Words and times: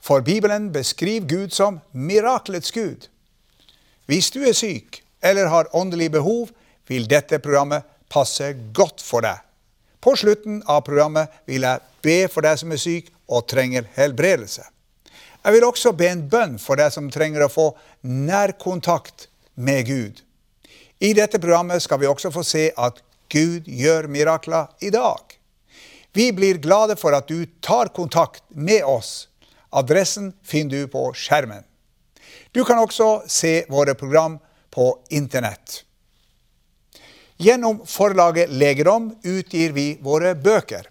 For 0.00 0.20
Bibelen 0.24 0.70
beskriver 0.72 1.26
Gud 1.26 1.52
som 1.52 1.80
miraklets 1.92 2.72
Gud. 2.72 3.08
Hvis 4.06 4.30
du 4.30 4.40
er 4.46 4.56
syk 4.56 5.02
eller 5.22 5.50
har 5.50 5.76
åndelig 5.76 6.10
behov, 6.14 6.50
vil 6.88 7.08
dette 7.08 7.40
programmet 7.44 7.84
passe 8.08 8.54
godt 8.72 9.02
for 9.04 9.24
deg. 9.26 9.42
På 10.00 10.14
slutten 10.16 10.62
av 10.66 10.84
programmet 10.86 11.32
vil 11.46 11.66
jeg 11.66 11.84
be 12.04 12.18
for 12.32 12.46
deg 12.46 12.60
som 12.60 12.72
er 12.72 12.80
syk 12.80 13.10
og 13.28 13.48
trenger 13.50 13.88
helbredelse. 13.98 14.64
Jeg 15.44 15.54
vil 15.54 15.66
også 15.66 15.92
be 15.96 16.08
en 16.08 16.24
bønn 16.30 16.56
for 16.62 16.80
deg 16.80 16.92
som 16.94 17.10
trenger 17.12 17.44
å 17.44 17.52
få 17.52 17.66
nærkontakt 18.06 19.28
med 19.54 19.86
Gud. 19.88 20.22
I 20.98 21.12
dette 21.14 21.38
programmet 21.38 21.82
skal 21.82 22.00
vi 22.02 22.08
også 22.10 22.32
få 22.34 22.42
se 22.46 22.70
at 22.76 23.02
Gud 23.30 23.68
gjør 23.68 24.08
mirakler 24.10 24.70
i 24.80 24.90
dag. 24.90 25.20
Vi 26.12 26.30
blir 26.32 26.58
glade 26.62 26.96
for 26.98 27.14
at 27.14 27.28
du 27.28 27.44
tar 27.62 27.92
kontakt 27.94 28.42
med 28.50 28.82
oss. 28.84 29.27
Adressen 29.70 30.32
finner 30.42 30.70
du 30.70 30.88
på 30.88 31.10
skjermen. 31.14 31.64
Du 32.52 32.64
kan 32.64 32.78
også 32.78 33.22
se 33.28 33.64
våre 33.68 33.94
program 33.94 34.38
på 34.70 34.90
Internett. 35.10 35.84
Gjennom 37.38 37.84
forlaget 37.86 38.50
Legedom 38.50 39.12
utgir 39.22 39.72
vi 39.72 39.98
våre 40.02 40.34
bøker. 40.34 40.88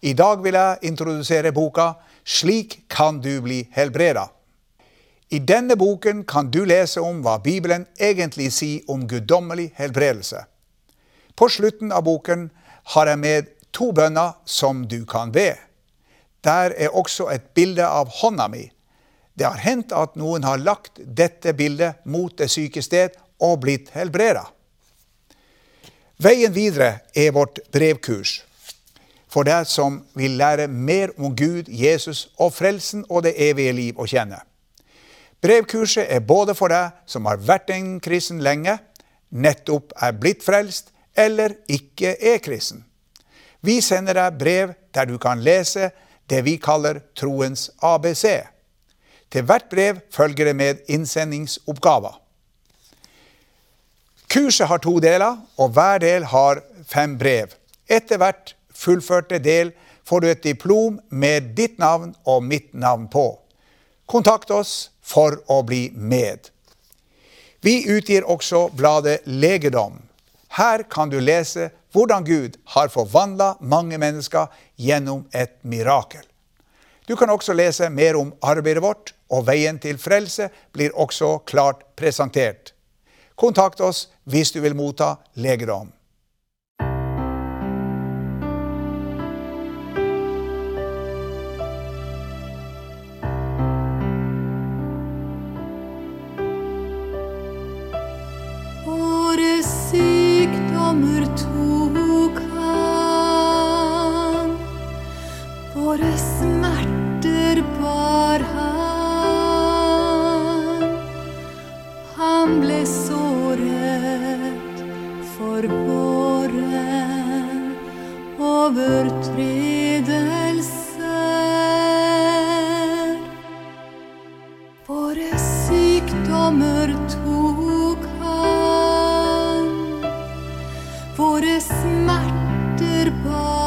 I 0.00 0.12
dag 0.12 0.42
vil 0.44 0.54
jeg 0.54 0.78
introdusere 0.82 1.52
boka 1.52 1.94
'Slik 2.24 2.88
kan 2.88 3.20
du 3.20 3.40
bli 3.40 3.68
helbreda'. 3.72 4.28
I 5.30 5.38
denne 5.38 5.76
boken 5.76 6.24
kan 6.24 6.50
du 6.50 6.64
lese 6.64 7.00
om 7.00 7.22
hva 7.22 7.38
Bibelen 7.42 7.86
egentlig 7.98 8.52
sier 8.52 8.90
om 8.90 9.08
guddommelig 9.08 9.72
helbredelse. 9.74 10.44
På 11.36 11.48
slutten 11.48 11.92
av 11.92 12.04
boken 12.04 12.50
har 12.94 13.06
jeg 13.06 13.18
med 13.18 13.46
to 13.72 13.92
bønner 13.92 14.32
som 14.44 14.84
du 14.88 15.04
kan 15.04 15.32
be. 15.32 15.56
Der 16.46 16.74
er 16.78 16.94
også 16.94 17.28
et 17.34 17.50
bilde 17.54 17.86
av 17.86 18.10
hånda 18.20 18.46
mi. 18.48 18.68
Det 19.34 19.44
har 19.44 19.60
hendt 19.60 19.92
at 19.92 20.16
noen 20.16 20.46
har 20.46 20.62
lagt 20.62 21.00
dette 21.02 21.52
bildet 21.58 22.04
mot 22.04 22.32
det 22.38 22.48
syke 22.52 22.82
sted 22.82 23.16
og 23.42 23.60
blitt 23.66 23.90
helbreda. 23.96 24.46
Veien 26.22 26.54
videre 26.54 27.02
er 27.12 27.34
vårt 27.36 27.58
brevkurs. 27.74 28.38
For 29.28 29.44
deg 29.44 29.66
som 29.68 29.98
vil 30.16 30.38
lære 30.40 30.64
mer 30.72 31.12
om 31.18 31.34
Gud, 31.36 31.68
Jesus 31.68 32.30
og 32.40 32.54
frelsen 32.56 33.04
og 33.10 33.26
det 33.26 33.34
evige 33.50 33.74
liv 33.76 33.98
å 34.00 34.06
kjenne. 34.08 34.38
Brevkurset 35.44 36.08
er 36.08 36.24
både 36.24 36.54
for 36.56 36.72
deg 36.72 36.94
som 37.04 37.26
har 37.28 37.42
vært 37.44 37.68
en 37.74 37.98
kristen 38.00 38.40
lenge, 38.40 38.78
nettopp 39.28 39.92
er 40.00 40.16
blitt 40.16 40.44
frelst, 40.46 40.94
eller 41.12 41.58
ikke 41.68 42.14
er 42.16 42.40
kristen. 42.44 42.86
Vi 43.60 43.82
sender 43.84 44.16
deg 44.16 44.40
brev 44.40 44.72
der 44.94 45.08
du 45.10 45.18
kan 45.20 45.42
lese 45.44 45.90
det 46.30 46.42
vi 46.46 46.56
kaller 46.56 47.00
troens 47.14 47.70
ABC. 47.82 48.24
Til 49.30 49.42
hvert 49.42 49.68
brev 49.70 50.00
følger 50.12 50.44
det 50.50 50.56
med 50.56 50.84
innsendingsoppgaver. 50.88 52.20
Kurset 54.30 54.66
har 54.66 54.78
to 54.82 54.98
deler, 54.98 55.36
og 55.56 55.68
hver 55.68 55.98
del 55.98 56.24
har 56.24 56.62
fem 56.86 57.18
brev. 57.18 57.54
Etter 57.88 58.18
hvert 58.18 58.56
fullførte 58.74 59.38
del 59.38 59.72
får 60.06 60.20
du 60.20 60.28
et 60.30 60.42
diplom 60.44 61.00
med 61.10 61.54
ditt 61.58 61.78
navn 61.78 62.14
og 62.26 62.44
mitt 62.44 62.74
navn 62.74 63.08
på. 63.10 63.38
Kontakt 64.06 64.50
oss 64.50 64.90
for 65.02 65.38
å 65.50 65.62
bli 65.66 65.88
med. 65.94 66.50
Vi 67.62 67.80
utgir 67.90 68.26
også 68.26 68.68
bladet 68.76 69.20
Legedom. 69.26 69.98
Her 70.48 70.82
kan 70.82 71.10
du 71.10 71.18
lese 71.20 71.70
hvordan 71.92 72.24
Gud 72.24 72.56
har 72.74 72.88
forvandla 72.92 73.56
mange 73.60 73.98
mennesker 73.98 74.46
gjennom 74.76 75.26
et 75.32 75.58
mirakel. 75.62 76.22
Du 77.08 77.16
kan 77.16 77.30
også 77.30 77.54
lese 77.54 77.90
mer 77.90 78.16
om 78.18 78.32
arbeidet 78.42 78.82
vårt, 78.82 79.12
og 79.30 79.46
veien 79.46 79.78
til 79.82 79.98
frelse 79.98 80.48
blir 80.74 80.94
også 80.94 81.38
klart 81.46 81.82
presentert. 81.98 82.72
Kontakt 83.34 83.80
oss 83.80 84.06
hvis 84.24 84.52
du 84.54 84.60
vil 84.62 84.76
motta 84.76 85.16
legedom. 85.34 85.95
Våre 124.86 125.32
sykdommer 125.42 126.92
tok 127.10 128.04
han, 128.20 129.66
våre 131.16 131.56
smerter 131.60 133.10
bar 133.24 133.65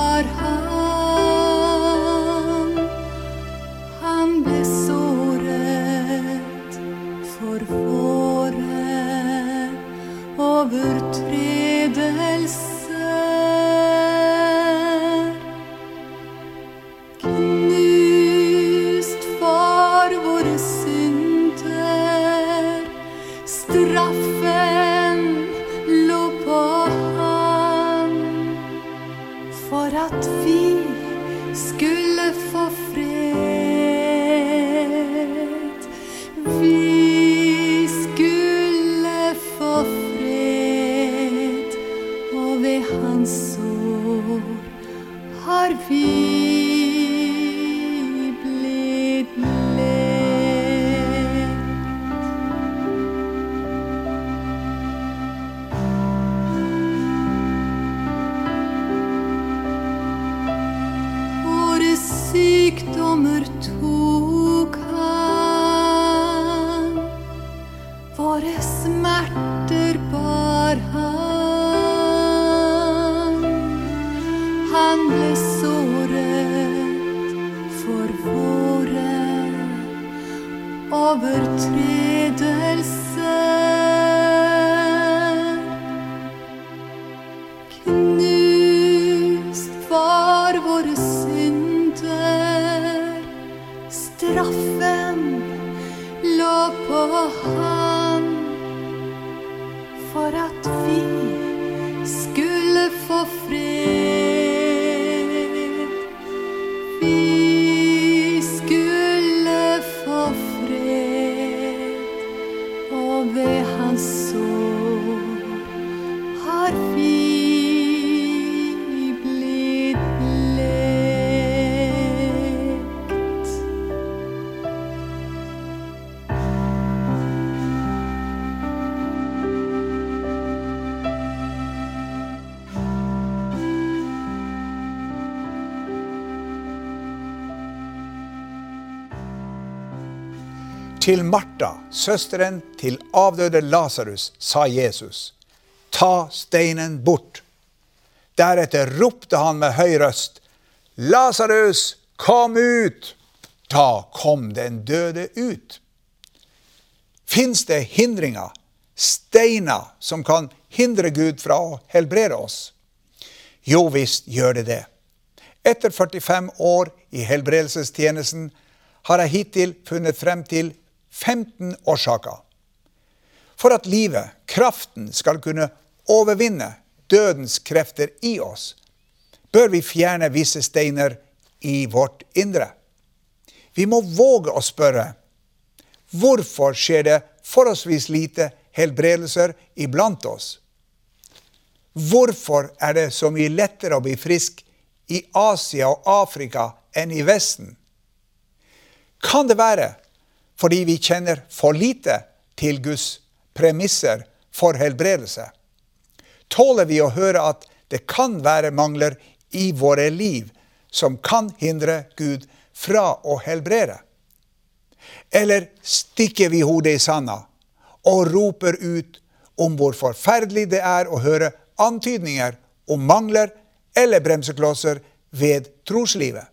har 45.90 46.19
våre 90.66 90.96
synder, 90.96 92.04
straffen 93.90 95.22
lå 96.24 96.60
på 96.88 97.04
han 97.44 98.28
for 100.12 100.36
at 100.48 100.70
vi 100.86 101.02
skulle 102.06 102.90
få 103.08 103.26
fred. 103.46 103.99
Til 141.00 141.24
Martha, 141.24 141.78
søsteren 141.92 142.58
til 142.78 142.98
avdøde 143.16 143.62
Lasarus, 143.62 144.34
sa 144.36 144.66
Jesus, 144.68 145.34
ta 145.96 146.28
steinen 146.28 146.98
bort. 147.04 147.40
Deretter 148.36 148.92
ropte 149.00 149.40
han 149.40 149.62
med 149.62 149.78
høy 149.78 149.96
røst, 150.02 150.42
Lasarus, 151.00 151.96
kom 152.20 152.58
ut! 152.60 153.16
Da 153.72 154.10
kom 154.14 154.50
den 154.54 154.82
døde 154.84 155.30
ut. 155.40 155.80
Fins 157.26 157.64
det 157.70 157.80
hindringer, 157.96 158.52
steiner, 158.96 159.94
som 160.00 160.24
kan 160.28 160.50
hindre 160.68 161.14
Gud 161.16 161.40
fra 161.40 161.62
å 161.64 161.80
helbrede 161.94 162.36
oss? 162.36 162.74
Jo 163.64 163.86
visst 163.94 164.28
gjør 164.28 164.60
det 164.60 164.66
det. 164.68 164.84
Etter 165.64 165.96
45 165.96 166.52
år 166.60 166.92
i 167.16 167.24
helbredelsestjenesten 167.24 168.50
har 169.08 169.24
jeg 169.24 169.36
hittil 169.38 169.76
funnet 169.88 170.20
frem 170.20 170.44
til 170.44 170.74
15 171.12 171.76
årsaker. 171.86 172.38
For 173.60 173.76
at 173.76 173.86
livet, 173.86 174.30
kraften, 174.46 175.12
skal 175.14 175.42
kunne 175.44 175.70
overvinne 176.10 176.74
dødens 177.10 177.60
krefter 177.60 178.10
i 178.22 178.40
oss, 178.40 178.76
bør 179.52 179.70
vi 179.74 179.82
fjerne 179.82 180.30
visse 180.32 180.62
steiner 180.64 181.18
i 181.60 181.86
vårt 181.86 182.24
indre. 182.34 182.70
Vi 183.76 183.86
må 183.90 184.02
våge 184.02 184.54
å 184.54 184.62
spørre 184.64 185.12
hvorfor 186.12 186.74
skjer 186.78 187.06
det 187.06 187.20
forholdsvis 187.46 188.10
lite 188.10 188.50
helbredelser 188.78 189.54
iblant 189.76 190.26
oss? 190.26 190.58
Hvorfor 191.94 192.70
er 192.80 192.96
det 192.96 193.08
så 193.14 193.32
mye 193.34 193.52
lettere 193.52 193.98
å 193.98 194.04
bli 194.04 194.16
frisk 194.18 194.62
i 195.10 195.24
Asia 195.36 195.90
og 195.90 196.06
Afrika 196.10 196.70
enn 196.96 197.12
i 197.12 197.26
Vesten? 197.26 197.74
Kan 199.20 199.50
det 199.50 199.58
være 199.60 199.92
fordi 200.60 200.84
vi 200.84 200.98
kjenner 201.00 201.42
for 201.50 201.74
lite 201.74 202.20
til 202.60 202.82
Guds 202.84 203.20
premisser 203.56 204.26
for 204.52 204.76
helbredelse? 204.76 205.48
Tåler 206.52 206.90
vi 206.90 207.00
å 207.02 207.12
høre 207.16 207.44
at 207.52 207.68
det 207.90 208.04
kan 208.10 208.40
være 208.44 208.74
mangler 208.76 209.16
i 209.56 209.72
våre 209.72 210.10
liv 210.12 210.52
som 210.92 211.18
kan 211.18 211.52
hindre 211.62 212.04
Gud 212.18 212.46
fra 212.76 213.14
å 213.24 213.40
helbrede? 213.46 214.02
Eller 215.32 215.70
stikker 215.82 216.52
vi 216.52 216.62
hodet 216.66 216.98
i 216.98 217.02
sanda 217.02 217.40
og 218.10 218.28
roper 218.28 218.76
ut 218.82 219.20
om 219.60 219.76
hvor 219.80 219.96
forferdelig 219.96 220.70
det 220.74 220.84
er 220.84 221.08
å 221.08 221.22
høre 221.24 221.52
antydninger 221.80 222.58
om 222.92 223.04
mangler 223.08 223.54
eller 223.98 224.24
bremseklosser 224.24 225.00
ved 225.32 225.70
troslivet? 225.88 226.48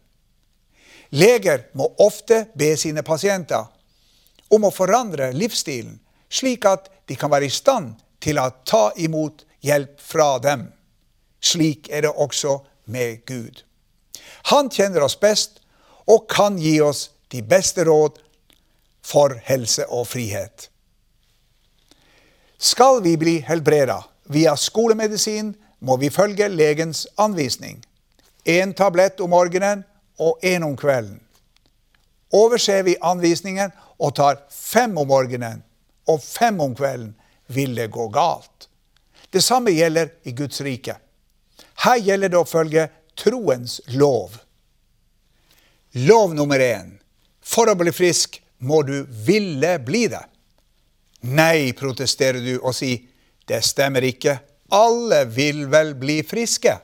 Leger 1.10 1.68
må 1.78 1.88
ofte 2.02 2.44
be 2.58 2.74
sine 2.78 3.02
pasienter 3.06 3.66
om 4.50 4.66
å 4.66 4.75
forandre 4.75 5.32
livsstilen, 5.34 5.98
slik 6.28 6.66
at 6.69 6.90
de 7.08 7.16
kan 7.19 7.31
være 7.31 7.48
i 7.48 7.52
stand 7.52 7.94
til 8.22 8.38
å 8.40 8.50
ta 8.66 8.90
imot 8.96 9.44
hjelp 9.64 10.00
fra 10.02 10.37
dem. 10.43 10.69
Slik 11.40 11.90
er 11.90 12.06
det 12.06 12.14
også 12.14 12.58
med 12.90 13.25
Gud. 13.26 13.62
Han 14.52 14.70
kjenner 14.70 15.06
oss 15.06 15.19
best 15.19 15.60
og 16.06 16.28
kan 16.31 16.58
gi 16.58 16.78
oss 16.82 17.10
de 17.34 17.43
beste 17.43 17.84
råd 17.87 18.20
for 19.06 19.34
helse 19.46 19.87
og 19.90 20.06
frihet. 20.10 20.69
Skal 22.58 23.02
vi 23.04 23.16
bli 23.20 23.37
helbreda 23.44 24.00
via 24.32 24.56
skolemedisin, 24.56 25.54
må 25.78 25.96
vi 26.00 26.10
følge 26.10 26.49
legens 26.49 27.06
anvisning. 27.20 27.82
Én 28.46 28.72
tablett 28.75 29.20
om 29.20 29.31
morgenen 29.31 29.84
og 30.19 30.40
én 30.42 30.64
om 30.64 30.76
kvelden. 30.76 31.20
Overser 32.32 32.82
vi 32.82 32.96
anvisningen 33.02 33.70
og 33.98 34.14
tar 34.19 34.43
fem 34.52 34.96
om 34.98 35.08
morgenen 35.08 35.62
og 36.06 36.22
fem 36.22 36.60
om 36.60 36.75
kvelden, 36.76 37.14
vil 37.46 37.75
det 37.75 37.90
gå 37.94 38.08
galt. 38.14 38.69
Det 39.31 39.43
samme 39.43 39.70
gjelder 39.70 40.10
i 40.22 40.32
Guds 40.34 40.60
rike. 40.60 40.96
Her 41.84 41.98
gjelder 42.02 42.32
det 42.32 42.38
å 42.40 42.48
følge 42.48 42.88
troens 43.19 43.81
lov. 43.94 44.38
Lov 46.06 46.34
nummer 46.34 46.60
én. 46.62 46.96
For 47.43 47.70
å 47.70 47.76
bli 47.78 47.93
frisk 47.94 48.40
må 48.58 48.82
du 48.87 49.04
ville 49.26 49.76
bli 49.84 50.06
det. 50.10 50.22
Nei, 51.26 51.72
protesterer 51.76 52.42
du 52.42 52.56
og 52.58 52.75
sier, 52.76 53.02
det 53.46 53.62
stemmer 53.66 54.04
ikke. 54.06 54.38
Alle 54.75 55.25
vil 55.31 55.66
vel 55.70 55.94
bli 55.99 56.20
friske? 56.26 56.75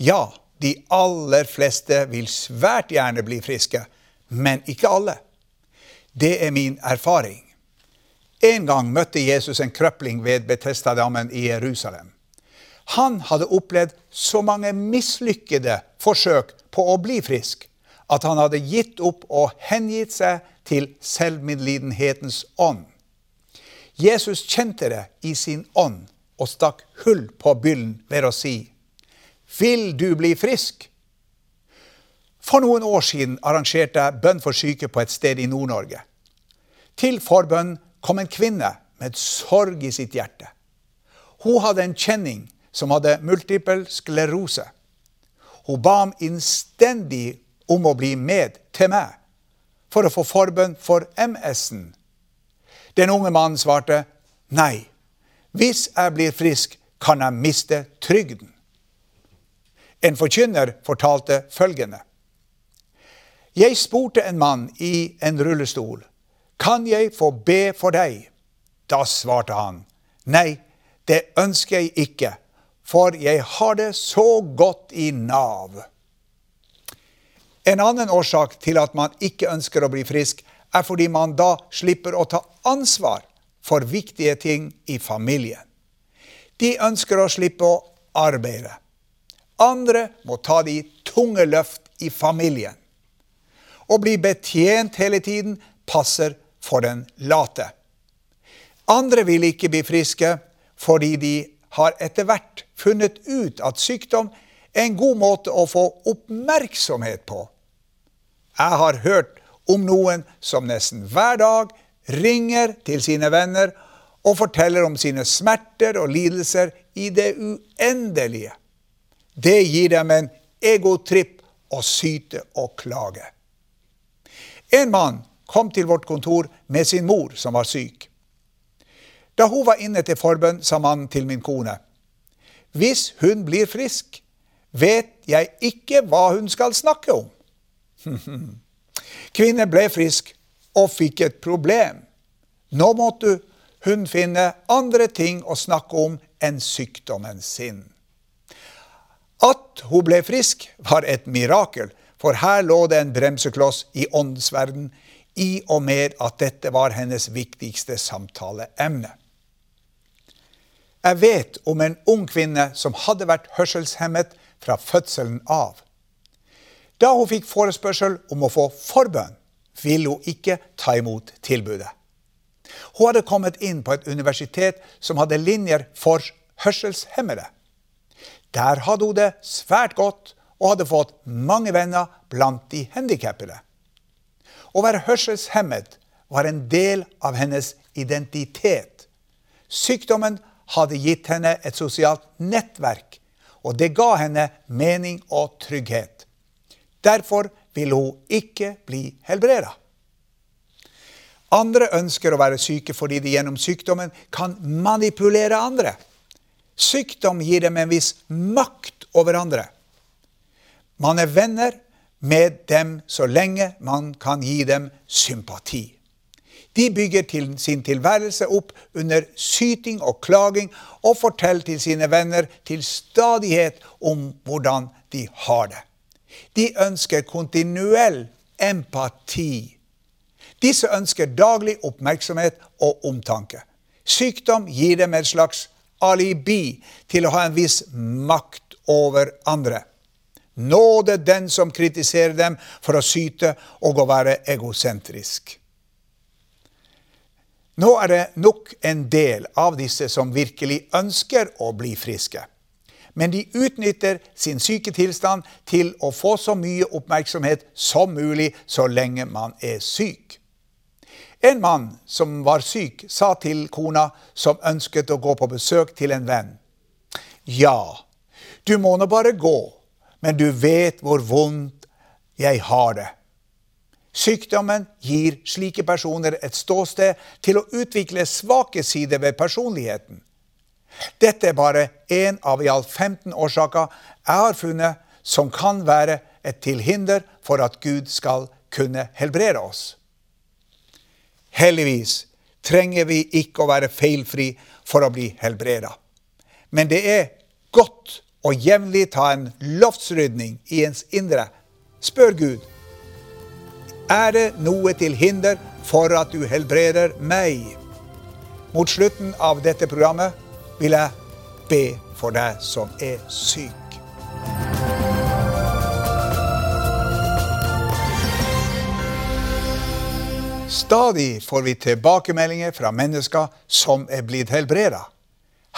Ja, 0.00 0.32
de 0.60 0.72
aller 0.92 1.44
fleste 1.48 2.04
vil 2.10 2.26
svært 2.30 2.92
gjerne 2.94 3.24
bli 3.26 3.40
friske, 3.44 3.84
men 4.32 4.62
ikke 4.70 4.90
alle. 4.90 5.18
Det 6.14 6.46
er 6.46 6.50
min 6.50 6.78
erfaring. 6.82 7.42
En 8.42 8.66
gang 8.66 8.90
møtte 8.92 9.18
Jesus 9.18 9.60
en 9.60 9.72
krøpling 9.74 10.20
ved 10.24 10.46
Betestadammen 10.46 11.30
i 11.32 11.48
Jerusalem. 11.48 12.12
Han 12.94 13.20
hadde 13.20 13.48
opplevd 13.50 13.94
så 14.10 14.42
mange 14.42 14.72
mislykkede 14.72 15.80
forsøk 15.98 16.52
på 16.70 16.84
å 16.92 16.98
bli 17.02 17.18
frisk 17.24 17.66
at 18.12 18.22
han 18.28 18.38
hadde 18.38 18.60
gitt 18.62 19.00
opp 19.02 19.24
og 19.26 19.54
hengitt 19.70 20.12
seg 20.14 20.44
til 20.68 20.90
selvmedlidenhetens 21.00 22.44
ånd. 22.60 22.84
Jesus 23.96 24.44
kjente 24.46 24.90
det 24.92 25.04
i 25.26 25.34
sin 25.34 25.64
ånd 25.74 26.04
og 26.38 26.50
stakk 26.50 26.82
hull 27.04 27.26
på 27.38 27.54
byllen 27.62 28.02
ved 28.10 28.26
å 28.28 28.32
si, 28.34 28.70
Vil 29.58 29.96
du 29.96 30.14
bli 30.14 30.34
frisk? 30.34 30.88
For 32.44 32.60
noen 32.60 32.84
år 32.84 33.00
siden 33.00 33.38
arrangerte 33.42 34.02
jeg 34.02 34.20
bønn 34.20 34.42
for 34.44 34.56
syke 34.56 34.90
på 34.92 35.00
et 35.00 35.12
sted 35.12 35.40
i 35.40 35.48
Nord-Norge. 35.48 36.02
Til 37.00 37.16
forbønn 37.24 37.78
kom 38.04 38.20
en 38.20 38.28
kvinne 38.28 38.68
med 39.00 39.16
sorg 39.16 39.80
i 39.82 39.92
sitt 39.94 40.12
hjerte. 40.14 40.50
Hun 41.44 41.62
hadde 41.64 41.84
en 41.84 41.96
kjenning 41.96 42.44
som 42.72 42.92
hadde 42.92 43.16
multiple 43.24 43.86
sklerose. 43.88 44.66
Hun 45.64 45.80
ba 45.80 45.96
om 46.04 46.14
innstendig 46.20 47.40
om 47.72 47.86
å 47.88 47.96
bli 47.96 48.12
med 48.16 48.60
til 48.76 48.92
meg 48.92 49.16
for 49.92 50.04
å 50.04 50.12
få 50.12 50.24
forbønn 50.26 50.74
for 50.76 51.06
MS-en. 51.16 51.94
Den 52.98 53.10
unge 53.10 53.30
mannen 53.32 53.58
svarte 53.58 54.04
nei. 54.52 54.84
Hvis 55.54 55.88
jeg 55.94 56.14
blir 56.16 56.34
frisk, 56.34 56.76
kan 57.00 57.20
jeg 57.20 57.36
miste 57.36 57.78
trygden. 58.02 58.50
En 60.04 60.16
forkynner 60.16 60.76
fortalte 60.84 61.44
følgende. 61.52 62.00
Jeg 63.54 63.76
spurte 63.78 64.22
en 64.26 64.38
mann 64.38 64.66
i 64.82 65.14
en 65.22 65.38
rullestol. 65.38 66.02
Kan 66.58 66.88
jeg 66.90 67.12
få 67.14 67.30
be 67.30 67.70
for 67.78 67.94
deg? 67.94 68.24
Da 68.90 69.04
svarte 69.06 69.54
han. 69.54 69.84
Nei, 70.26 70.56
det 71.06 71.36
ønsker 71.38 71.78
jeg 71.78 71.92
ikke, 71.94 72.32
for 72.82 73.14
jeg 73.14 73.44
har 73.46 73.78
det 73.78 73.92
så 73.94 74.42
godt 74.42 74.90
i 74.90 75.12
Nav. 75.14 75.78
En 77.64 77.80
annen 77.80 78.10
årsak 78.10 78.58
til 78.60 78.80
at 78.82 78.96
man 78.98 79.14
ikke 79.22 79.52
ønsker 79.54 79.86
å 79.86 79.92
bli 79.92 80.02
frisk, 80.04 80.42
er 80.74 80.82
fordi 80.82 81.06
man 81.08 81.36
da 81.38 81.54
slipper 81.70 82.16
å 82.18 82.26
ta 82.26 82.42
ansvar 82.66 83.22
for 83.62 83.86
viktige 83.86 84.34
ting 84.34 84.72
i 84.90 84.98
familien. 84.98 85.62
De 86.58 86.74
ønsker 86.82 87.22
å 87.22 87.30
slippe 87.30 87.64
å 87.64 87.82
arbeide. 88.18 88.74
Andre 89.62 90.08
må 90.26 90.42
ta 90.42 90.64
de 90.66 90.80
tunge 91.06 91.46
løft 91.46 91.86
i 92.02 92.10
familien. 92.10 92.74
Å 93.88 93.98
bli 94.00 94.16
betjent 94.18 94.96
hele 95.00 95.20
tiden 95.20 95.58
passer 95.86 96.36
for 96.64 96.84
den 96.84 97.04
late. 97.16 97.70
Andre 98.90 99.24
vil 99.28 99.44
ikke 99.48 99.70
bli 99.72 99.82
friske 99.86 100.36
fordi 100.80 101.14
de 101.20 101.34
har 101.76 101.94
etter 102.02 102.26
hvert 102.28 102.64
funnet 102.78 103.20
ut 103.26 103.60
at 103.64 103.80
sykdom 103.80 104.30
er 104.74 104.88
en 104.88 104.98
god 104.98 105.18
måte 105.20 105.52
å 105.54 105.66
få 105.70 105.86
oppmerksomhet 106.10 107.24
på. 107.28 107.44
Jeg 108.58 108.80
har 108.82 109.00
hørt 109.02 109.40
om 109.70 109.86
noen 109.86 110.24
som 110.44 110.66
nesten 110.68 111.04
hver 111.10 111.38
dag 111.40 111.72
ringer 112.20 112.74
til 112.86 113.02
sine 113.02 113.30
venner 113.32 113.72
og 114.24 114.38
forteller 114.38 114.86
om 114.86 114.96
sine 115.00 115.24
smerter 115.28 115.98
og 116.00 116.12
lidelser 116.12 116.72
i 116.94 117.10
det 117.14 117.34
uendelige. 117.36 118.52
Det 119.34 119.60
gir 119.66 119.90
dem 119.96 120.12
en 120.14 120.30
egotripp 120.62 121.42
å 121.74 121.82
syte 121.82 122.44
og 122.60 122.76
klage. 122.78 123.33
En 124.72 124.90
mann 124.90 125.22
kom 125.46 125.70
til 125.70 125.86
vårt 125.86 126.06
kontor 126.06 126.48
med 126.66 126.86
sin 126.86 127.06
mor, 127.06 127.32
som 127.34 127.54
var 127.54 127.64
syk. 127.68 128.08
Da 129.38 129.46
hun 129.50 129.66
var 129.66 129.80
inne 129.82 130.02
til 130.02 130.16
forbønn, 130.16 130.62
sa 130.62 130.78
mannen 130.78 131.08
til 131.08 131.26
min 131.26 131.42
kone, 131.42 131.78
hvis 132.74 133.14
hun 133.20 133.44
blir 133.46 133.66
frisk, 133.70 134.18
vet 134.72 135.12
jeg 135.30 135.52
ikke 135.62 136.02
hva 136.10 136.32
hun 136.34 136.48
skal 136.50 136.74
snakke 136.74 137.14
om. 137.14 137.28
Kvinnen 139.36 139.70
ble 139.70 139.86
frisk 139.94 140.32
og 140.74 140.90
fikk 140.90 141.22
et 141.22 141.40
problem. 141.42 142.02
Nå 142.74 142.92
måtte 142.98 143.38
hun 143.86 144.08
finne 144.10 144.50
andre 144.72 145.06
ting 145.06 145.42
å 145.46 145.54
snakke 145.58 145.96
om 146.06 146.16
enn 146.42 146.58
sykdommen 146.62 147.42
sin. 147.44 147.84
At 149.44 149.84
hun 149.90 150.06
ble 150.06 150.22
frisk, 150.26 150.66
var 150.78 151.06
et 151.06 151.28
mirakel, 151.30 151.92
for 152.24 152.38
her 152.40 152.62
lå 152.64 152.86
det 152.88 153.02
en 153.02 153.12
bremsekloss 153.12 153.82
i 153.92 154.06
åndsverden, 154.08 154.88
i 155.36 155.60
og 155.68 155.82
med 155.84 156.14
at 156.24 156.38
dette 156.40 156.70
var 156.72 156.94
hennes 156.96 157.26
viktigste 157.34 157.98
samtaleemne. 158.00 159.10
Jeg 161.04 161.18
vet 161.20 161.58
om 161.68 161.82
en 161.84 161.98
ung 162.08 162.22
kvinne 162.30 162.70
som 162.72 162.96
hadde 162.96 163.26
vært 163.28 163.50
hørselshemmet 163.58 164.32
fra 164.62 164.78
fødselen 164.80 165.42
av. 165.52 165.82
Da 166.96 167.10
hun 167.12 167.28
fikk 167.28 167.44
forespørsel 167.50 168.16
om 168.32 168.46
å 168.46 168.52
få 168.54 168.70
forbønn, 168.72 169.34
ville 169.82 170.14
hun 170.14 170.30
ikke 170.30 170.56
ta 170.80 170.94
imot 170.96 171.34
tilbudet. 171.44 171.90
Hun 172.96 173.10
hadde 173.10 173.26
kommet 173.28 173.58
inn 173.60 173.82
på 173.84 173.98
et 173.98 174.08
universitet 174.08 174.80
som 174.96 175.20
hadde 175.20 175.42
linjer 175.42 175.90
for 175.98 176.24
hørselshemmede. 176.64 177.44
Der 178.56 178.80
hadde 178.86 179.10
hun 179.10 179.20
det 179.20 179.34
svært 179.44 179.98
godt 180.00 180.32
og 180.60 180.74
hadde 180.74 180.88
fått 180.88 181.14
mange 181.24 181.72
venner 181.74 182.10
blant 182.32 182.66
de 182.72 182.84
handikappede. 182.94 183.56
Å 184.74 184.82
være 184.82 185.04
hørselshemmet 185.06 185.98
var 186.32 186.48
en 186.48 186.64
del 186.70 187.04
av 187.22 187.36
hennes 187.38 187.74
identitet. 187.94 189.06
Sykdommen 189.68 190.40
hadde 190.74 190.98
gitt 190.98 191.28
henne 191.30 191.56
et 191.62 191.76
sosialt 191.78 192.24
nettverk, 192.42 193.20
og 193.64 193.78
det 193.78 193.92
ga 193.96 194.14
henne 194.20 194.48
mening 194.66 195.20
og 195.30 195.58
trygghet. 195.62 196.26
Derfor 197.04 197.50
ville 197.74 197.96
hun 197.98 198.20
ikke 198.32 198.76
bli 198.86 199.06
helbreda. 199.28 199.72
Andre 201.54 201.90
ønsker 201.94 202.34
å 202.34 202.40
være 202.40 202.58
syke 202.58 202.96
fordi 202.96 203.20
de 203.22 203.34
gjennom 203.36 203.56
sykdommen 203.60 204.10
kan 204.34 204.56
manipulere 204.58 205.58
andre. 205.58 205.94
Sykdom 206.74 207.42
gir 207.44 207.62
dem 207.62 207.76
en 207.78 207.92
viss 207.92 208.14
makt 208.28 209.06
over 209.14 209.38
andre. 209.38 209.68
Man 210.98 211.18
er 211.18 211.26
venner 211.26 211.72
med 212.20 212.64
dem 212.68 213.00
så 213.06 213.26
lenge 213.26 213.74
man 213.80 214.14
kan 214.14 214.42
gi 214.42 214.64
dem 214.64 214.90
sympati. 215.06 215.90
De 216.76 216.90
bygger 216.90 217.22
til 217.22 217.52
sin 217.58 217.82
tilværelse 217.86 218.46
opp 218.50 218.72
under 218.98 219.22
syting 219.38 220.02
og 220.02 220.20
klaging 220.20 220.72
og 221.02 221.16
forteller 221.20 221.62
til 221.62 221.80
sine 221.80 222.10
venner 222.10 222.48
til 222.66 222.82
stadighet 222.82 223.78
om 224.02 224.32
hvordan 224.44 224.88
de 225.12 225.28
har 225.46 225.66
det. 225.70 225.82
De 226.56 226.70
ønsker 226.86 227.20
kontinuell 227.20 228.26
empati. 228.58 229.76
Disse 230.62 230.88
ønsker 230.96 231.26
daglig 231.26 231.76
oppmerksomhet 231.84 232.58
og 232.80 233.04
omtanke. 233.06 233.62
Sykdom 234.04 234.66
gir 234.66 234.96
dem 234.96 235.14
et 235.14 235.26
slags 235.26 235.68
alibi 236.02 236.82
til 237.08 237.26
å 237.26 237.34
ha 237.34 237.46
en 237.46 237.56
viss 237.56 237.82
makt 237.94 238.78
over 238.90 239.30
andre. 239.46 239.84
Nåde 240.54 241.16
den 241.16 241.50
som 241.50 241.70
kritiserer 241.70 242.34
dem 242.38 242.56
for 242.82 242.98
å 242.98 243.02
syte 243.02 243.54
og 243.82 243.98
å 243.98 244.06
være 244.06 244.38
egosentrisk. 244.54 245.58
Nå 247.82 247.90
er 247.98 248.08
det 248.08 248.24
nok 248.38 248.74
en 248.86 249.08
del 249.10 249.48
av 249.58 249.74
disse 249.76 250.06
som 250.08 250.30
virkelig 250.34 250.84
ønsker 250.94 251.56
å 251.58 251.72
bli 251.74 251.96
friske. 251.98 252.44
Men 253.14 253.30
de 253.30 253.44
utnytter 253.54 254.20
sin 254.34 254.60
syke 254.62 254.92
tilstand 254.94 255.42
til 255.66 255.92
å 256.02 256.10
få 256.14 256.36
så 256.38 256.54
mye 256.58 256.86
oppmerksomhet 256.86 257.66
som 257.74 258.14
mulig 258.14 258.52
så 258.66 258.86
lenge 258.86 259.26
man 259.26 259.54
er 259.62 259.82
syk. 259.82 260.38
En 261.42 261.60
mann 261.60 261.90
som 262.06 262.42
var 262.46 262.62
syk, 262.64 263.04
sa 263.08 263.34
til 263.34 263.66
kona 263.68 264.08
som 264.34 264.58
ønsket 264.64 265.10
å 265.10 265.20
gå 265.22 265.34
på 265.38 265.50
besøk 265.50 265.92
til 265.98 266.14
en 266.14 266.26
venn. 266.26 266.54
Ja, 267.44 268.06
du 268.64 268.78
må 268.78 268.96
nå 268.96 269.06
bare 269.10 269.34
gå, 269.36 269.58
men 270.24 270.38
du 270.40 270.46
vet 270.48 271.02
hvor 271.04 271.20
vondt 271.20 271.84
jeg 272.40 272.62
har 272.64 272.96
det. 272.96 273.10
Sykdommen 274.14 274.86
gir 275.02 275.40
slike 275.44 275.84
personer 275.84 276.38
et 276.40 276.56
ståsted 276.56 277.18
til 277.44 277.58
å 277.58 277.66
utvikle 277.74 278.24
svake 278.30 278.84
sider 278.86 279.20
ved 279.20 279.36
personligheten. 279.36 280.22
Dette 281.20 281.50
er 281.50 281.58
bare 281.58 281.88
én 282.08 282.38
av 282.46 282.62
i 282.62 282.70
alt 282.70 282.88
15 282.88 283.34
årsaker 283.34 283.90
jeg 283.90 284.44
har 284.46 284.56
funnet 284.56 285.02
som 285.26 285.50
kan 285.50 285.82
være 285.84 286.20
et 286.46 286.62
tilhinder 286.62 287.24
for 287.42 287.60
at 287.64 287.80
Gud 287.82 288.08
skal 288.08 288.46
kunne 288.72 289.08
helbrede 289.18 289.60
oss. 289.60 289.96
Heldigvis 291.54 292.24
trenger 292.64 293.10
vi 293.10 293.20
ikke 293.42 293.64
å 293.64 293.70
være 293.70 293.92
feilfri 293.92 294.52
for 294.86 295.04
å 295.04 295.12
bli 295.12 295.32
helbreda. 295.42 295.90
Men 296.70 296.88
det 296.90 297.02
er 297.10 297.26
godt 297.74 298.22
å 298.44 298.52
jevnlig 298.52 299.08
ta 299.14 299.30
en 299.32 299.48
loftsrydning 299.80 300.58
i 300.68 300.84
ens 300.84 301.04
indre. 301.16 301.48
Spør 302.04 302.36
Gud 302.36 302.70
er 304.12 304.34
det 304.36 304.48
noe 304.60 304.92
til 305.00 305.16
hinder 305.16 305.56
for 305.84 306.12
at 306.12 306.32
du 306.32 306.44
helbreder 306.48 307.16
meg? 307.20 307.72
Mot 308.74 308.90
slutten 308.90 309.32
av 309.40 309.62
dette 309.64 309.88
programmet 309.88 310.36
vil 310.80 310.92
jeg 310.92 311.10
be 311.70 311.84
for 312.18 312.34
deg 312.36 312.60
som 312.60 312.92
er 313.00 313.22
syk. 313.32 313.72
Stadig 320.68 321.40
får 321.40 321.62
vi 321.64 321.74
tilbakemeldinger 321.80 322.74
fra 322.76 322.90
mennesker 322.92 323.46
som 323.66 324.04
er 324.10 324.24
blitt 324.26 324.50
helbreda. 324.52 325.06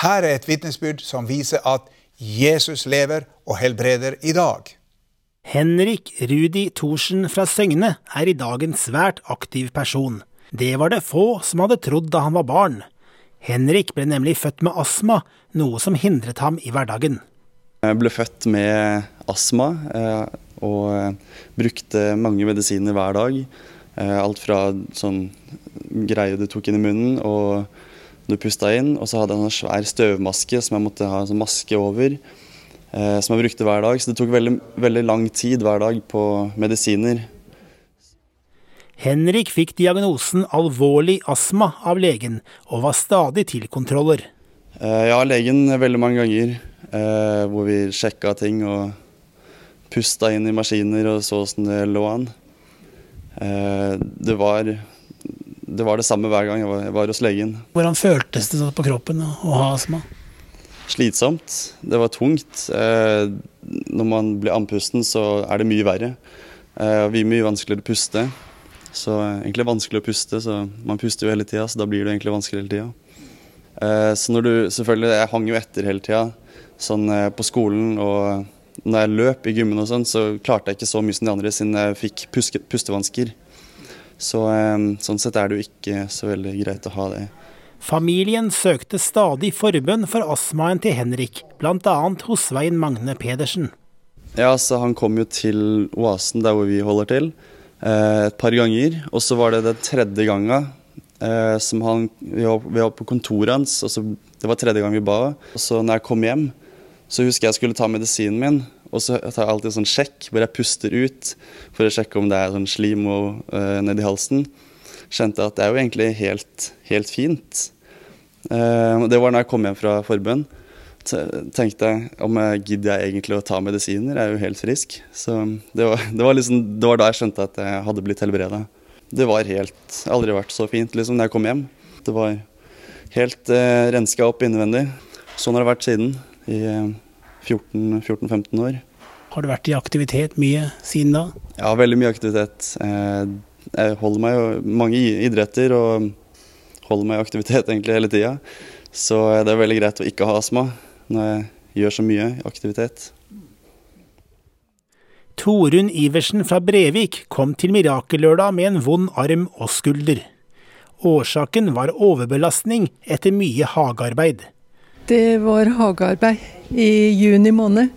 Her 0.03 0.25
er 0.25 0.35
et 0.35 0.49
vitnesbyrd 0.49 1.05
som 1.05 1.29
viser 1.29 1.63
at 1.69 1.87
Jesus 2.17 2.87
lever 2.89 3.27
og 3.45 3.59
helbreder 3.61 4.17
i 4.25 4.33
dag. 4.33 4.73
Henrik 5.47 6.15
Rudi 6.19 6.67
Thorsen 6.75 7.29
fra 7.31 7.45
Søgne 7.47 7.97
er 8.01 8.27
i 8.27 8.35
dag 8.35 8.65
en 8.65 8.75
svært 8.75 9.21
aktiv 9.31 9.69
person. 9.71 10.23
Det 10.51 10.73
var 10.81 10.91
det 10.91 11.05
få 11.05 11.43
som 11.45 11.61
hadde 11.63 11.79
trodd 11.85 12.09
da 12.11 12.25
han 12.25 12.35
var 12.39 12.47
barn. 12.49 12.81
Henrik 13.39 13.93
ble 13.95 14.09
nemlig 14.09 14.39
født 14.41 14.65
med 14.65 14.75
astma, 14.81 15.21
noe 15.55 15.79
som 15.83 15.95
hindret 15.95 16.41
ham 16.43 16.57
i 16.65 16.73
hverdagen. 16.75 17.21
Jeg 17.85 17.99
ble 18.01 18.11
født 18.11 18.49
med 18.51 19.07
astma 19.31 19.69
eh, 19.95 20.25
og 20.65 20.83
eh, 20.97 21.43
brukte 21.61 22.09
mange 22.19 22.49
medisiner 22.49 22.97
hver 22.97 23.15
dag. 23.15 23.39
Eh, 24.01 24.17
alt 24.19 24.41
fra 24.43 24.73
sånn 24.97 25.29
greie 26.09 26.41
du 26.41 26.49
tok 26.51 26.73
inn 26.73 26.81
i 26.81 26.83
munnen 26.83 27.21
og 27.21 27.69
du 28.31 28.37
pusta 28.41 28.73
inn, 28.75 28.97
og 28.99 29.07
så 29.11 29.23
hadde 29.23 29.37
jeg 29.37 29.49
en 29.49 29.57
svær 29.61 29.87
støvmaske 29.87 30.61
som 30.65 30.77
jeg 30.79 30.87
måtte 30.87 31.09
ha 31.11 31.23
en 31.23 31.31
sånn 31.31 31.43
maske 31.43 31.79
over. 31.79 32.19
Eh, 32.97 33.19
som 33.21 33.35
jeg 33.35 33.45
brukte 33.45 33.67
hver 33.67 33.83
dag. 33.85 34.01
Så 34.01 34.13
det 34.13 34.19
tok 34.21 34.31
veldig, 34.33 34.59
veldig 34.81 35.03
lang 35.05 35.27
tid 35.29 35.65
hver 35.65 35.83
dag 35.83 35.99
på 36.09 36.23
medisiner. 36.57 37.27
Henrik 38.97 39.51
fikk 39.53 39.75
diagnosen 39.77 40.47
alvorlig 40.57 41.19
astma 41.29 41.75
av 41.85 42.01
legen, 42.01 42.41
og 42.73 42.87
var 42.87 42.97
stadig 42.97 43.45
til 43.53 43.67
kontroller. 43.69 44.23
Eh, 44.81 45.11
ja, 45.11 45.19
legen 45.29 45.67
veldig 45.69 46.01
mange 46.01 46.23
ganger, 46.23 46.57
eh, 46.89 47.43
hvor 47.53 47.69
vi 47.69 47.83
sjekka 47.93 48.33
ting 48.41 48.63
og 48.65 48.95
pusta 49.93 50.33
inn 50.33 50.49
i 50.49 50.57
maskiner 50.57 51.11
og 51.13 51.21
så 51.25 51.43
åssen 51.45 51.69
det 51.69 51.85
lå 51.91 52.03
an. 52.09 52.27
Det 53.37 54.33
var, 54.41 54.65
det 55.67 55.87
var 55.87 55.99
det 55.99 56.07
samme 56.07 56.31
hver 56.31 56.47
gang 56.47 56.63
jeg 56.63 56.71
var, 56.71 56.85
jeg 56.87 56.95
var 56.95 57.11
hos 57.11 57.25
legen. 57.25 57.57
Hvordan 57.75 57.99
føltes 57.99 58.53
det 58.53 58.71
på 58.77 58.87
kroppen 58.87 59.25
å 59.27 59.33
ha 59.43 59.73
astma? 59.75 60.05
slitsomt. 60.87 61.75
Det 61.81 61.99
var 61.99 62.09
tungt. 62.09 62.69
Eh, 62.71 63.31
når 63.87 64.05
man 64.09 64.35
blir 64.41 64.55
andpusten, 64.55 65.05
så 65.05 65.45
er 65.47 65.61
det 65.61 65.69
mye 65.69 65.87
verre. 65.87 66.15
Eh, 66.79 67.07
vi 67.13 67.23
er 67.23 67.31
mye 67.31 67.47
vanskeligere 67.47 67.85
å 67.85 67.89
puste. 67.91 68.27
Så 68.97 69.17
egentlig 69.21 69.67
vanskelig 69.69 70.01
å 70.01 70.07
puste, 70.07 70.41
så 70.41 70.63
man 70.87 71.01
puster 71.01 71.27
jo 71.27 71.35
hele 71.35 71.45
tida, 71.45 71.67
så 71.69 71.83
da 71.83 71.89
blir 71.89 72.05
det 72.05 72.15
egentlig 72.15 72.37
vanskelig 72.37 72.63
hele 72.63 72.73
tida. 72.73 72.91
Eh, 73.83 74.13
så 74.17 74.33
når 74.33 74.47
du 74.47 74.53
Selvfølgelig, 74.73 75.15
jeg 75.21 75.33
hang 75.33 75.49
jo 75.49 75.59
etter 75.59 75.89
hele 75.91 76.01
tida, 76.01 76.27
sånn 76.79 77.09
på 77.33 77.45
skolen 77.45 77.97
og 77.97 78.47
når 78.85 79.01
jeg 79.01 79.17
løp 79.17 79.47
i 79.49 79.53
gymmen 79.57 79.81
og 79.81 79.89
sånn, 79.89 80.05
så 80.05 80.37
klarte 80.45 80.69
jeg 80.69 80.77
ikke 80.77 80.89
så 80.91 81.01
mye 81.01 81.17
som 81.17 81.25
de 81.25 81.33
andre 81.33 81.53
siden 81.53 81.79
jeg 81.81 81.97
fikk 81.97 82.27
pustevansker. 82.69 83.33
Så 84.19 84.47
sånn 85.05 85.21
sett 85.21 85.37
er 85.37 85.51
det 85.51 85.59
jo 85.59 85.67
ikke 85.67 86.07
så 86.13 86.31
veldig 86.31 86.55
greit 86.63 86.89
å 86.89 86.95
ha 86.97 87.09
det. 87.13 87.25
Familien 87.87 88.49
søkte 88.51 88.99
stadig 88.99 89.53
forbønn 89.55 90.09
for 90.11 90.25
astmaen 90.33 90.81
til 90.83 90.97
Henrik, 90.97 91.43
bl.a. 91.61 91.97
hos 92.27 92.49
Svein 92.49 92.81
Magne 92.81 93.15
Pedersen. 93.21 93.69
Ja, 94.37 94.57
så 94.59 94.81
Han 94.83 94.97
kom 94.97 95.17
jo 95.21 95.25
til 95.29 95.61
oasen 95.97 96.43
der 96.45 96.57
hvor 96.57 96.67
vi 96.69 96.83
holder 96.85 97.09
til, 97.13 97.31
et 97.81 98.37
par 98.41 98.57
ganger. 98.57 99.03
Og 99.13 99.23
så 99.23 99.37
var 99.39 99.53
det 99.53 99.65
den 99.69 99.81
tredje 99.85 100.27
gangen 100.29 100.69
eh, 101.21 101.57
som 101.63 101.83
han, 101.85 102.09
vi 102.21 102.45
var, 102.45 102.61
vi, 102.65 102.81
var, 102.81 102.93
på 102.97 103.07
kontoret 103.09 103.53
hans, 103.53 103.79
og 103.85 103.93
så, 103.93 104.03
det 104.41 104.49
var 104.49 104.59
tredje 104.61 104.83
gang 104.83 104.97
vi 104.97 105.05
ba. 105.05 105.35
Og 105.55 105.61
så 105.61 105.83
når 105.83 106.01
jeg 106.01 106.07
kom 106.09 106.25
hjem, 106.25 106.49
så 107.09 107.27
husker 107.27 107.47
jeg 107.47 107.55
jeg 107.55 107.61
skulle 107.61 107.79
ta 107.79 107.89
medisinen 107.91 108.41
min. 108.41 108.63
Og 108.97 109.05
så 109.05 109.19
tar 109.21 109.45
jeg 109.45 109.53
alltid 109.53 109.77
sånn 109.77 109.89
sjekk 109.89 110.29
hvor 110.31 110.43
jeg 110.43 110.55
puster 110.57 110.97
ut 110.97 111.33
for 111.77 111.87
å 111.87 111.93
sjekke 111.93 112.21
om 112.21 112.31
det 112.33 112.39
er 112.41 112.55
sånn 112.55 112.69
slim 112.71 113.07
og, 113.13 113.43
uh, 113.53 113.79
nedi 113.85 114.05
halsen. 114.07 114.47
Kjente 115.13 115.45
at 115.45 115.59
det 115.59 115.67
er 115.67 115.73
jo 115.73 115.81
egentlig 115.83 116.11
helt, 116.19 116.71
helt 116.89 117.13
fint. 117.13 117.67
Uh, 118.49 119.05
det 119.11 119.21
var 119.21 119.35
når 119.35 119.45
jeg 119.45 119.51
kom 119.53 119.69
hjem 119.69 119.79
fra 119.79 119.99
forbønn. 120.07 120.47
Tenkte 121.07 121.87
jeg 121.93 122.09
om 122.25 122.41
jeg 122.41 122.65
gidder 122.73 122.99
jeg 122.99 123.13
egentlig 123.13 123.37
å 123.37 123.45
ta 123.47 123.61
medisiner, 123.63 124.17
jeg 124.17 124.25
er 124.25 124.33
jo 124.33 124.41
helt 124.43 124.59
frisk. 124.59 124.97
Så 125.15 125.37
det 125.77 125.87
var, 125.87 126.03
det 126.11 126.27
var, 126.27 126.35
liksom, 126.35 126.65
det 126.81 126.91
var 126.91 126.99
da 126.99 127.13
jeg 127.13 127.21
skjønte 127.21 127.47
at 127.47 127.61
jeg 127.63 127.85
hadde 127.87 128.05
blitt 128.09 128.25
helbreda 128.25 128.65
det 129.11 129.27
var 129.29 129.47
helt 129.47 129.99
Aldri 130.11 130.35
vært 130.35 130.55
så 130.55 130.67
fint 130.71 130.95
liksom 130.99 131.19
da 131.19 131.27
jeg 131.27 131.35
kom 131.35 131.47
hjem. 131.47 131.67
Det 132.07 132.15
var 132.15 132.39
helt 133.15 133.53
eh, 133.53 133.89
renska 133.95 134.27
opp 134.27 134.43
innvendig. 134.47 134.87
Sånn 135.39 135.57
har 135.57 135.65
det 135.65 135.71
vært 135.71 135.87
siden, 135.87 136.15
i 136.51 136.59
eh, 136.67 136.89
14-15 137.47 138.63
år. 138.63 138.81
Har 139.37 139.45
du 139.45 139.51
vært 139.51 139.69
i 139.69 139.75
aktivitet 139.77 140.39
mye 140.41 140.63
siden 140.81 141.11
da? 141.13 141.27
Ja, 141.59 141.75
veldig 141.77 141.99
mye 142.01 142.09
aktivitet. 142.09 142.71
Eh, 142.81 143.27
jeg 143.69 143.97
holder 144.01 144.23
meg 144.25 144.33
jo 144.33 144.47
mange 144.81 144.97
idretter 144.97 145.75
og 145.77 146.07
holder 146.87 147.11
meg 147.11 147.21
i 147.21 147.25
aktivitet 147.27 147.69
egentlig 147.69 147.99
hele 147.99 148.09
tida. 148.09 148.31
Så 148.97 149.19
eh, 149.35 149.43
det 149.45 149.53
er 149.53 149.61
veldig 149.61 149.77
greit 149.77 150.01
å 150.01 150.07
ikke 150.09 150.25
ha 150.31 150.39
astma 150.41 150.71
når 151.13 151.29
jeg 151.29 151.83
gjør 151.83 151.95
så 151.99 152.07
mye 152.09 152.31
aktivitet. 152.49 153.05
Torunn 155.37 155.93
Iversen 155.93 156.41
fra 156.49 156.63
Brevik 156.65 157.27
kom 157.29 157.53
til 157.61 157.77
Mirakellørdag 157.77 158.57
med 158.57 158.71
en 158.71 158.83
vond 158.89 159.13
arm 159.21 159.51
og 159.61 159.69
skulder. 159.69 160.25
Årsaken 161.05 161.75
var 161.77 161.93
overbelastning 161.93 162.89
etter 163.05 163.37
mye 163.37 163.69
hagearbeid. 163.69 164.49
Det 165.13 165.37
var 165.45 165.69
hagearbeid 165.77 166.73
i 166.73 167.13
juni 167.21 167.53
måned. 167.53 167.93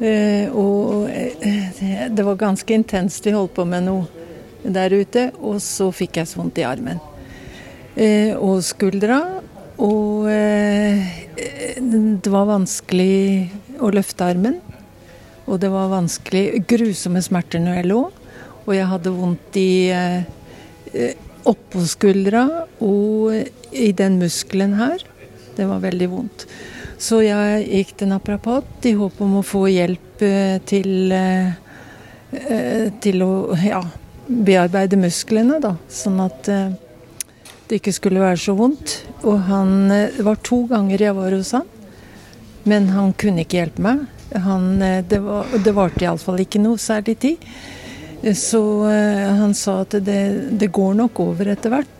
Eh, 0.00 0.48
og 0.56 1.10
eh, 1.12 2.08
det 2.08 2.24
var 2.24 2.40
ganske 2.40 2.74
intenst. 2.74 3.26
Vi 3.26 3.34
holdt 3.36 3.54
på 3.58 3.66
med 3.68 3.84
noe 3.84 4.08
der 4.64 4.94
ute. 4.96 5.28
Og 5.44 5.60
så 5.64 5.90
fikk 5.92 6.20
jeg 6.20 6.30
så 6.30 6.40
vondt 6.40 6.60
i 6.60 6.66
armen. 6.66 7.00
Eh, 7.96 8.32
og 8.36 8.64
skuldra. 8.64 9.20
Og 9.80 10.28
det 11.80 12.28
var 12.32 12.50
vanskelig 12.50 13.48
å 13.80 13.88
løfte 13.94 14.26
armen. 14.28 14.58
Og 15.48 15.60
det 15.62 15.70
var 15.72 15.92
vanskelig. 15.92 16.66
Grusomme 16.68 17.22
smerter 17.24 17.62
når 17.64 17.80
jeg 17.80 17.88
lå. 17.88 18.02
Og 18.66 18.74
jeg 18.76 18.90
hadde 18.90 19.14
vondt 19.14 19.56
i 19.56 19.70
oppå 21.48 21.80
skuldra 21.88 22.44
og 22.84 23.32
i 23.72 23.88
den 23.96 24.18
muskelen 24.20 24.76
her. 24.76 25.00
Det 25.56 25.64
var 25.70 25.80
veldig 25.80 26.10
vondt. 26.12 26.44
Så 27.00 27.22
jeg 27.24 27.64
gikk 27.64 27.94
til 27.96 28.10
naprapat 28.10 28.84
i 28.84 28.92
håp 28.98 29.22
om 29.24 29.38
å 29.38 29.46
få 29.46 29.64
hjelp 29.72 30.20
eh, 30.26 30.58
til, 30.68 31.08
eh, 31.16 32.90
til 33.00 33.24
å 33.24 33.56
ja, 33.56 33.80
bearbeide 34.28 34.98
musklene, 35.00 35.56
da. 35.64 35.72
Sånn 35.88 36.20
at 36.20 36.50
eh, 36.52 36.74
det 37.70 37.78
ikke 37.80 37.94
skulle 37.96 38.20
være 38.20 38.42
så 38.42 38.52
vondt. 38.58 38.98
Og 39.24 39.40
han, 39.48 39.88
det 39.88 40.26
var 40.26 40.42
to 40.44 40.66
ganger 40.68 41.06
jeg 41.06 41.16
var 41.16 41.38
hos 41.38 41.54
han, 41.56 41.64
men 42.68 42.90
han 42.92 43.14
kunne 43.16 43.46
ikke 43.46 43.62
hjelpe 43.62 43.86
meg. 43.88 44.04
Han, 44.44 44.74
eh, 44.84 45.00
det, 45.00 45.22
var, 45.24 45.48
det 45.56 45.76
varte 45.80 46.04
iallfall 46.04 46.44
ikke 46.44 46.60
noe 46.60 46.76
særlig 46.76 47.16
tid. 47.24 47.48
Så 48.36 48.60
han 48.84 49.54
sa 49.56 49.78
at 49.80 49.94
det, 50.04 50.20
det, 50.60 50.66
går 50.68 50.98
nok 50.98 51.22
over 51.24 51.48
etter 51.54 51.72
hvert. 51.72 51.99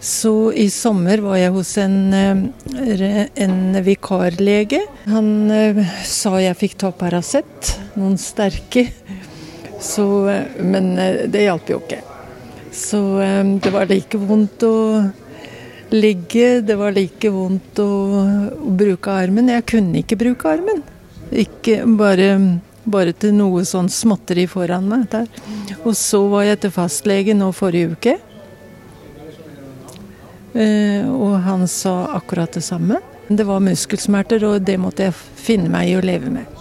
Så 0.00 0.52
i 0.56 0.70
sommer 0.72 1.20
var 1.20 1.36
jeg 1.36 1.52
hos 1.52 1.74
en, 1.82 1.96
uh, 2.12 3.24
en 3.44 3.56
vikarlege. 3.84 4.80
Han 5.12 5.32
uh, 5.52 5.80
sa 6.08 6.38
jeg 6.40 6.58
fikk 6.60 6.78
ta 6.80 6.92
Paracet, 6.96 7.74
noen 8.00 8.16
sterke. 8.20 8.88
Så, 9.80 10.04
men 10.60 10.92
det 11.32 11.46
hjalp 11.46 11.70
jo 11.72 11.80
ikke. 11.80 12.02
Så 12.76 13.00
det 13.64 13.70
var 13.72 13.88
like 13.88 14.18
vondt 14.20 14.62
å 14.68 14.74
ligge. 15.90 16.60
Det 16.60 16.76
var 16.76 16.94
like 16.94 17.30
vondt 17.30 17.78
å, 17.82 17.90
å, 18.54 18.72
bruke 18.76 19.12
armen. 19.12 19.50
Jeg 19.52 19.66
kunne 19.68 20.02
ikke 20.02 20.18
bruke 20.20 20.50
armen. 20.50 20.82
Ikke 21.30 21.82
bare, 21.98 22.32
bare 22.84 23.14
til 23.14 23.34
noe 23.36 23.64
sånn 23.68 23.90
småtteri 23.92 24.46
foran 24.50 24.88
meg 24.90 25.08
der. 25.12 25.28
Og 25.84 25.94
så 25.98 26.22
var 26.30 26.48
jeg 26.48 26.62
til 26.64 26.74
fastlege 26.74 27.36
nå 27.36 27.50
forrige 27.56 27.94
uke. 27.96 28.16
Eh, 30.54 31.06
og 31.06 31.38
han 31.46 31.66
sa 31.70 32.10
akkurat 32.16 32.52
det 32.56 32.64
samme. 32.66 32.98
Det 33.28 33.46
var 33.46 33.62
muskelsmerter, 33.62 34.42
og 34.48 34.64
det 34.66 34.78
måtte 34.82 35.06
jeg 35.06 35.14
finne 35.14 35.70
meg 35.70 35.92
i 35.92 35.98
å 35.98 36.02
leve 36.02 36.32
med. 36.34 36.58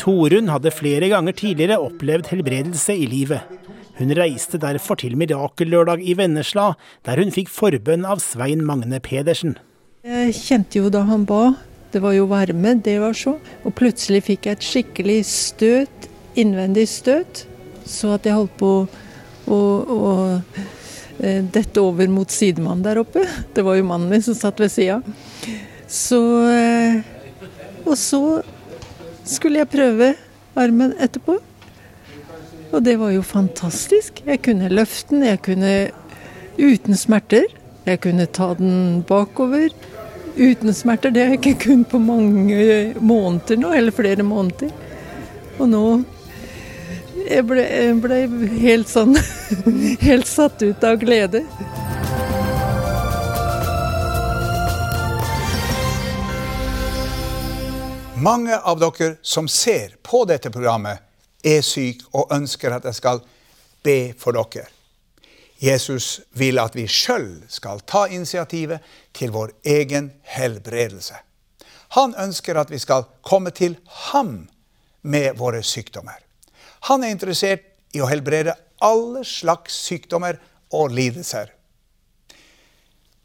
Torunn 0.00 0.48
hadde 0.48 0.72
flere 0.72 1.08
ganger 1.12 1.36
tidligere 1.36 1.80
opplevd 1.80 2.30
helbredelse 2.32 2.96
i 2.96 3.08
livet. 3.08 3.44
Hun 4.00 4.12
reiste 4.16 4.56
derfor 4.60 4.96
til 5.00 5.16
Mirakellørdag 5.20 6.00
i 6.00 6.14
Vennesla, 6.16 6.70
der 7.04 7.20
hun 7.20 7.32
fikk 7.34 7.50
forbønn 7.52 8.06
av 8.08 8.22
Svein 8.24 8.64
Magne 8.64 9.00
Pedersen. 9.04 9.58
Jeg 10.04 10.32
kjente 10.38 10.80
jo 10.80 10.88
da 10.92 11.02
han 11.08 11.26
ba, 11.28 11.50
det 11.92 12.00
var 12.00 12.14
jo 12.16 12.24
varme, 12.30 12.74
det 12.80 12.96
var 13.02 13.16
så. 13.16 13.34
Og 13.64 13.74
plutselig 13.76 14.22
fikk 14.30 14.48
jeg 14.48 14.56
et 14.56 14.68
skikkelig 14.68 15.18
støt, 15.28 16.08
innvendig 16.40 16.86
støt, 16.88 17.44
så 17.84 18.14
at 18.16 18.28
jeg 18.28 18.38
holdt 18.38 18.56
på 18.60 18.72
å, 19.50 19.58
å 19.58 20.12
eh, 20.38 20.62
dette 21.20 21.82
over 21.82 22.08
mot 22.08 22.30
sidemannen 22.32 22.84
der 22.84 23.00
oppe. 23.02 23.26
Det 23.54 23.64
var 23.66 23.76
jo 23.76 23.86
mannen 23.88 24.08
min 24.08 24.24
som 24.24 24.36
satt 24.38 24.60
ved 24.62 24.72
sida. 24.72 25.00
Så 25.90 26.20
eh, 26.48 27.00
Og 27.84 27.96
så 27.98 28.42
skulle 29.26 29.62
jeg 29.62 29.72
prøve 29.72 30.14
armen 30.58 30.92
etterpå. 31.00 31.38
Og 32.70 32.84
det 32.86 32.96
var 33.00 33.10
jo 33.10 33.22
fantastisk. 33.26 34.22
Jeg 34.26 34.42
kunne 34.46 34.70
løfte 34.70 35.16
den, 35.16 35.26
jeg 35.26 35.40
kunne 35.42 35.72
uten 36.60 36.96
smerter. 36.96 37.48
Jeg 37.88 38.02
kunne 38.04 38.28
ta 38.30 38.52
den 38.58 39.02
bakover 39.08 39.72
uten 40.36 40.74
smerter. 40.74 41.10
Det 41.10 41.24
har 41.24 41.34
jeg 41.34 41.40
ikke 41.40 41.64
kunnet 41.64 41.90
på 41.90 41.98
mange 41.98 42.94
måneder 43.00 43.58
nå, 43.58 43.72
eller 43.74 43.94
flere 43.94 44.26
måneder. 44.26 44.70
Og 45.58 45.68
nå 45.72 45.84
Jeg 47.30 47.44
ble, 47.46 47.62
jeg 47.62 47.94
ble 48.02 48.16
helt 48.58 48.88
sånn 48.90 49.12
Helt 50.06 50.26
satt 50.26 50.62
ut 50.66 50.82
av 50.82 50.96
glede. 50.98 51.44
Mange 58.20 58.56
av 58.58 58.80
dere 58.82 59.14
som 59.22 59.46
ser 59.48 59.94
på 60.02 60.24
dette 60.28 60.50
programmet, 60.50 60.98
er 61.46 61.62
syke 61.64 62.04
og 62.12 62.34
ønsker 62.34 62.74
at 62.74 62.88
jeg 62.90 62.98
skal 62.98 63.22
be 63.86 64.10
for 64.18 64.34
dere. 64.34 64.66
Jesus 65.62 66.18
vil 66.36 66.58
at 66.58 66.74
vi 66.74 66.88
sjøl 66.90 67.44
skal 67.48 67.80
ta 67.86 68.08
initiativet 68.10 68.82
til 69.16 69.30
vår 69.32 69.54
egen 69.64 70.10
helbredelse. 70.34 71.14
Han 71.94 72.16
ønsker 72.18 72.58
at 72.58 72.74
vi 72.74 72.82
skal 72.82 73.06
komme 73.22 73.54
til 73.54 73.78
ham 74.10 74.48
med 75.02 75.38
våre 75.38 75.62
sykdommer. 75.62 76.18
Han 76.88 77.04
er 77.04 77.14
interessert 77.14 77.66
i 77.94 78.00
å 78.00 78.08
helbrede 78.08 78.54
alle 78.80 79.24
slags 79.26 79.76
sykdommer 79.86 80.38
og 80.72 80.94
lidelser. 80.94 81.50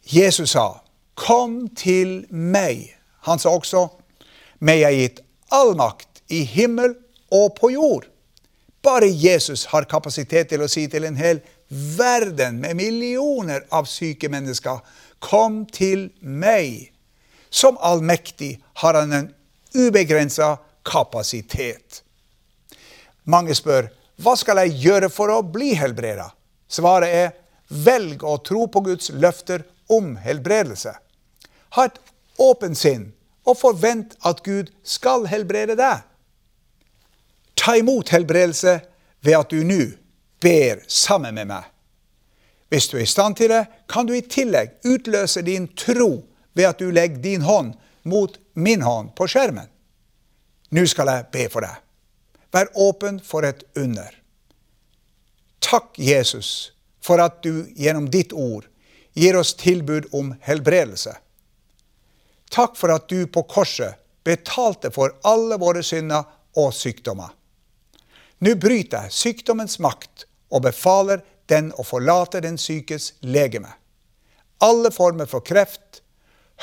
Jesus 0.06 0.50
sa, 0.52 0.82
'Kom 1.16 1.70
til 1.76 2.26
meg'. 2.32 2.96
Han 3.22 3.40
sa 3.40 3.50
også, 3.50 3.88
'Meg 4.60 4.82
er 4.82 4.92
gitt 4.92 5.20
all 5.52 5.76
makt 5.76 6.22
i 6.30 6.44
himmel 6.44 6.96
og 7.32 7.56
på 7.56 7.70
jord'. 7.70 8.10
Bare 8.84 9.08
Jesus 9.10 9.66
har 9.66 9.84
kapasitet 9.84 10.50
til 10.50 10.62
å 10.62 10.68
si 10.68 10.88
til 10.88 11.04
en 11.04 11.18
hel 11.18 11.42
verden 11.98 12.60
med 12.62 12.76
millioner 12.76 13.66
av 13.72 13.86
syke 13.86 14.30
mennesker, 14.30 14.80
kom 15.20 15.66
til 15.66 16.12
meg. 16.22 16.92
Som 17.50 17.78
allmektig 17.82 18.62
har 18.74 18.94
han 18.94 19.14
en 19.14 19.34
ubegrensa 19.74 20.58
kapasitet. 20.86 22.05
Mange 23.26 23.56
spør 23.58 23.90
hva 24.22 24.36
skal 24.40 24.62
jeg 24.64 24.78
gjøre 24.86 25.10
for 25.12 25.32
å 25.34 25.42
bli 25.44 25.74
helbreda? 25.76 26.30
Svaret 26.72 27.12
er 27.12 27.34
velg 27.68 28.24
å 28.24 28.38
tro 28.46 28.66
på 28.72 28.84
Guds 28.86 29.12
løfter 29.12 29.66
om 29.92 30.16
helbredelse. 30.22 30.94
Ha 31.76 31.86
et 31.90 32.00
åpent 32.40 32.78
sinn 32.80 33.10
og 33.46 33.60
forvent 33.60 34.16
at 34.26 34.42
Gud 34.46 34.72
skal 34.88 35.28
helbrede 35.30 35.76
deg. 35.78 36.04
Ta 37.56 37.76
imot 37.80 38.12
helbredelse 38.14 38.80
ved 39.26 39.38
at 39.38 39.52
du 39.52 39.64
nå 39.68 39.82
ber 40.44 40.84
sammen 40.88 41.36
med 41.36 41.50
meg. 41.52 41.64
Hvis 42.70 42.90
du 42.90 42.98
er 42.98 43.06
i 43.06 43.10
stand 43.10 43.38
til 43.38 43.52
det, 43.54 43.66
kan 43.88 44.08
du 44.08 44.16
i 44.16 44.24
tillegg 44.26 44.80
utløse 44.88 45.44
din 45.46 45.68
tro 45.78 46.26
ved 46.56 46.70
at 46.72 46.82
du 46.82 46.90
legger 46.92 47.22
din 47.22 47.46
hånd 47.46 47.76
mot 48.04 48.38
min 48.54 48.82
hånd 48.86 49.14
på 49.18 49.28
skjermen. 49.30 49.70
Nå 50.72 50.86
skal 50.90 51.12
jeg 51.12 51.30
be 51.34 51.48
for 51.52 51.66
deg. 51.66 51.85
Vær 52.52 52.70
åpen 52.76 53.20
for 53.24 53.46
et 53.48 53.64
under. 53.78 54.12
Takk, 55.60 55.96
Jesus, 56.00 56.72
for 57.02 57.22
at 57.22 57.42
du 57.44 57.66
gjennom 57.76 58.10
ditt 58.12 58.34
ord 58.34 58.68
gir 59.16 59.38
oss 59.40 59.54
tilbud 59.58 60.10
om 60.14 60.34
helbredelse. 60.46 61.16
Takk 62.52 62.76
for 62.78 62.94
at 62.94 63.08
du 63.10 63.26
på 63.28 63.44
korset 63.50 63.98
betalte 64.26 64.92
for 64.92 65.16
alle 65.28 65.58
våre 65.62 65.84
synder 65.84 66.26
og 66.60 66.74
sykdommer. 66.76 67.32
Nå 68.44 68.56
bryter 68.60 69.08
jeg 69.08 69.16
sykdommens 69.16 69.80
makt 69.80 70.26
og 70.52 70.66
befaler 70.68 71.24
den 71.50 71.72
å 71.78 71.86
forlate 71.86 72.42
den 72.44 72.58
sykes 72.62 73.14
legeme. 73.24 73.72
Alle 74.64 74.92
former 74.92 75.30
for 75.30 75.44
kreft, 75.46 76.02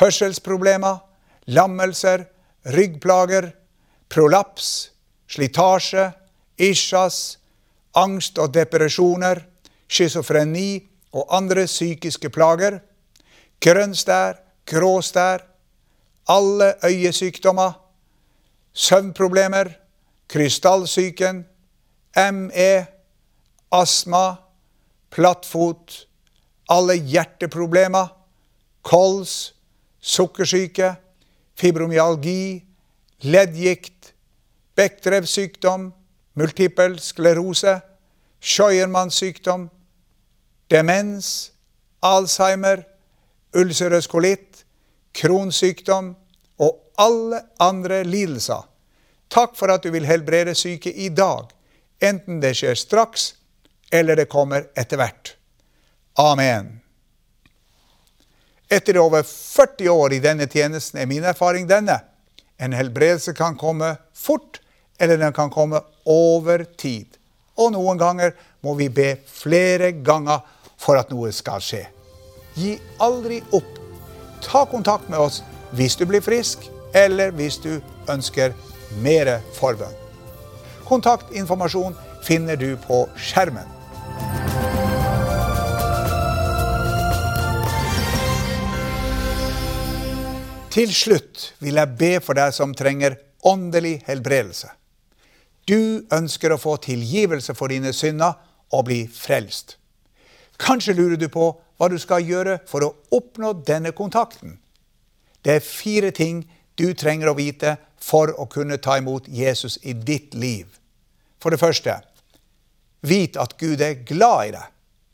hørselsproblemer, 0.01 1.01
lammelser, 1.53 2.27
ryggplager, 2.77 3.51
prolaps, 4.13 4.92
slitasje, 5.33 6.11
isjas, 6.61 7.39
angst 7.97 8.39
og 8.41 8.53
depresjoner, 8.55 9.41
schizofreni 9.89 10.83
og 11.13 11.29
andre 11.37 11.65
psykiske 11.69 12.31
plager, 12.33 12.79
grønnstær, 13.63 14.41
gråstær, 14.69 15.45
alle 16.29 16.75
øyesykdommer, 16.85 17.73
søvnproblemer, 18.73 19.73
krystallsyken, 20.29 21.45
ME, 22.33 22.87
astma, 23.73 24.35
plattfot, 25.11 26.07
alle 26.73 26.97
hjerteproblemer, 26.97 28.09
kols, 28.83 29.55
sukkersyke, 30.01 30.95
fibromyalgi, 31.59 32.65
leddgikt, 33.23 34.02
Bechdrev-sykdom, 34.77 35.91
multipel 36.35 36.99
sklerose, 37.01 37.81
Scheuermanns 38.43 39.15
sykdom, 39.15 39.69
demens, 40.71 41.53
Alzheimer, 42.03 42.83
ulcerøs 43.55 44.09
kolitt, 44.11 44.65
kronsykdom 45.15 46.15
og 46.59 46.79
alle 46.99 47.43
andre 47.63 48.03
lidelser. 48.05 48.65
Takk 49.33 49.55
for 49.57 49.73
at 49.73 49.85
du 49.85 49.93
vil 49.95 50.09
helbrede 50.09 50.55
syke 50.59 50.93
i 50.93 51.09
dag, 51.09 51.53
enten 52.03 52.41
det 52.43 52.57
skjer 52.59 52.77
straks 52.77 53.35
eller 53.93 54.17
det 54.17 54.31
kommer 54.33 54.67
etter 54.77 54.99
hvert. 55.01 55.35
Amen. 56.19 56.81
Etter 58.73 58.97
over 58.99 59.23
40 59.23 59.91
år 59.93 60.17
i 60.17 60.23
denne 60.25 60.49
tjenesten 60.49 61.01
er 61.01 61.09
min 61.09 61.25
erfaring 61.29 61.69
denne. 61.69 61.99
En 62.57 62.73
helbredelse 62.73 63.35
kan 63.37 63.59
komme 63.61 63.95
fort, 64.17 64.62
eller 65.03 65.19
den 65.19 65.33
kan 65.33 65.51
komme 65.51 65.81
over 66.07 66.63
tid. 66.79 67.07
Og 67.59 67.73
noen 67.75 67.99
ganger 67.99 68.37
må 68.63 68.77
vi 68.79 68.87
be 68.89 69.17
flere 69.27 69.91
ganger 69.93 70.45
for 70.79 70.99
at 71.01 71.11
noe 71.11 71.33
skal 71.35 71.63
skje. 71.63 71.83
Gi 72.55 72.77
aldri 73.03 73.41
opp. 73.51 73.81
Ta 74.45 74.63
kontakt 74.71 75.11
med 75.11 75.19
oss 75.19 75.41
hvis 75.75 75.97
du 75.99 76.05
blir 76.07 76.23
frisk, 76.23 76.69
eller 76.95 77.33
hvis 77.35 77.59
du 77.65 77.81
ønsker 78.13 78.55
mer 79.03 79.41
forbønn. 79.57 79.95
Kontaktinformasjon 80.87 81.97
finner 82.23 82.59
du 82.61 82.77
på 82.87 83.07
skjermen. 83.17 83.67
Til 90.73 90.93
slutt 90.95 91.51
vil 91.61 91.81
jeg 91.81 91.99
be 91.99 92.13
for 92.25 92.39
deg 92.39 92.55
som 92.57 92.71
trenger 92.77 93.19
åndelig 93.45 93.99
helbredelse. 94.07 94.71
Du 95.69 96.03
ønsker 96.13 96.53
å 96.53 96.61
få 96.61 96.77
tilgivelse 96.83 97.55
for 97.55 97.71
dine 97.71 97.93
synder 97.95 98.35
og 98.73 98.87
bli 98.89 99.05
frelst. 99.07 99.77
Kanskje 100.59 100.95
lurer 100.97 101.19
du 101.19 101.29
på 101.33 101.53
hva 101.79 101.89
du 101.91 101.99
skal 101.99 102.25
gjøre 102.27 102.59
for 102.71 102.85
å 102.87 102.93
oppnå 103.15 103.53
denne 103.67 103.93
kontakten. 103.97 104.59
Det 105.43 105.57
er 105.59 105.67
fire 105.67 106.11
ting 106.15 106.45
du 106.79 106.93
trenger 106.95 107.31
å 107.31 107.39
vite 107.39 107.77
for 108.03 108.33
å 108.39 108.47
kunne 108.51 108.79
ta 108.83 108.97
imot 108.99 109.29
Jesus 109.29 109.79
i 109.83 109.95
ditt 109.95 110.35
liv. 110.35 110.67
For 111.43 111.51
det 111.51 111.61
første, 111.61 111.97
vit 113.03 113.37
at 113.39 113.57
Gud 113.59 113.83
er 113.83 114.03
glad 114.07 114.47
i 114.47 114.55
deg. 114.55 114.69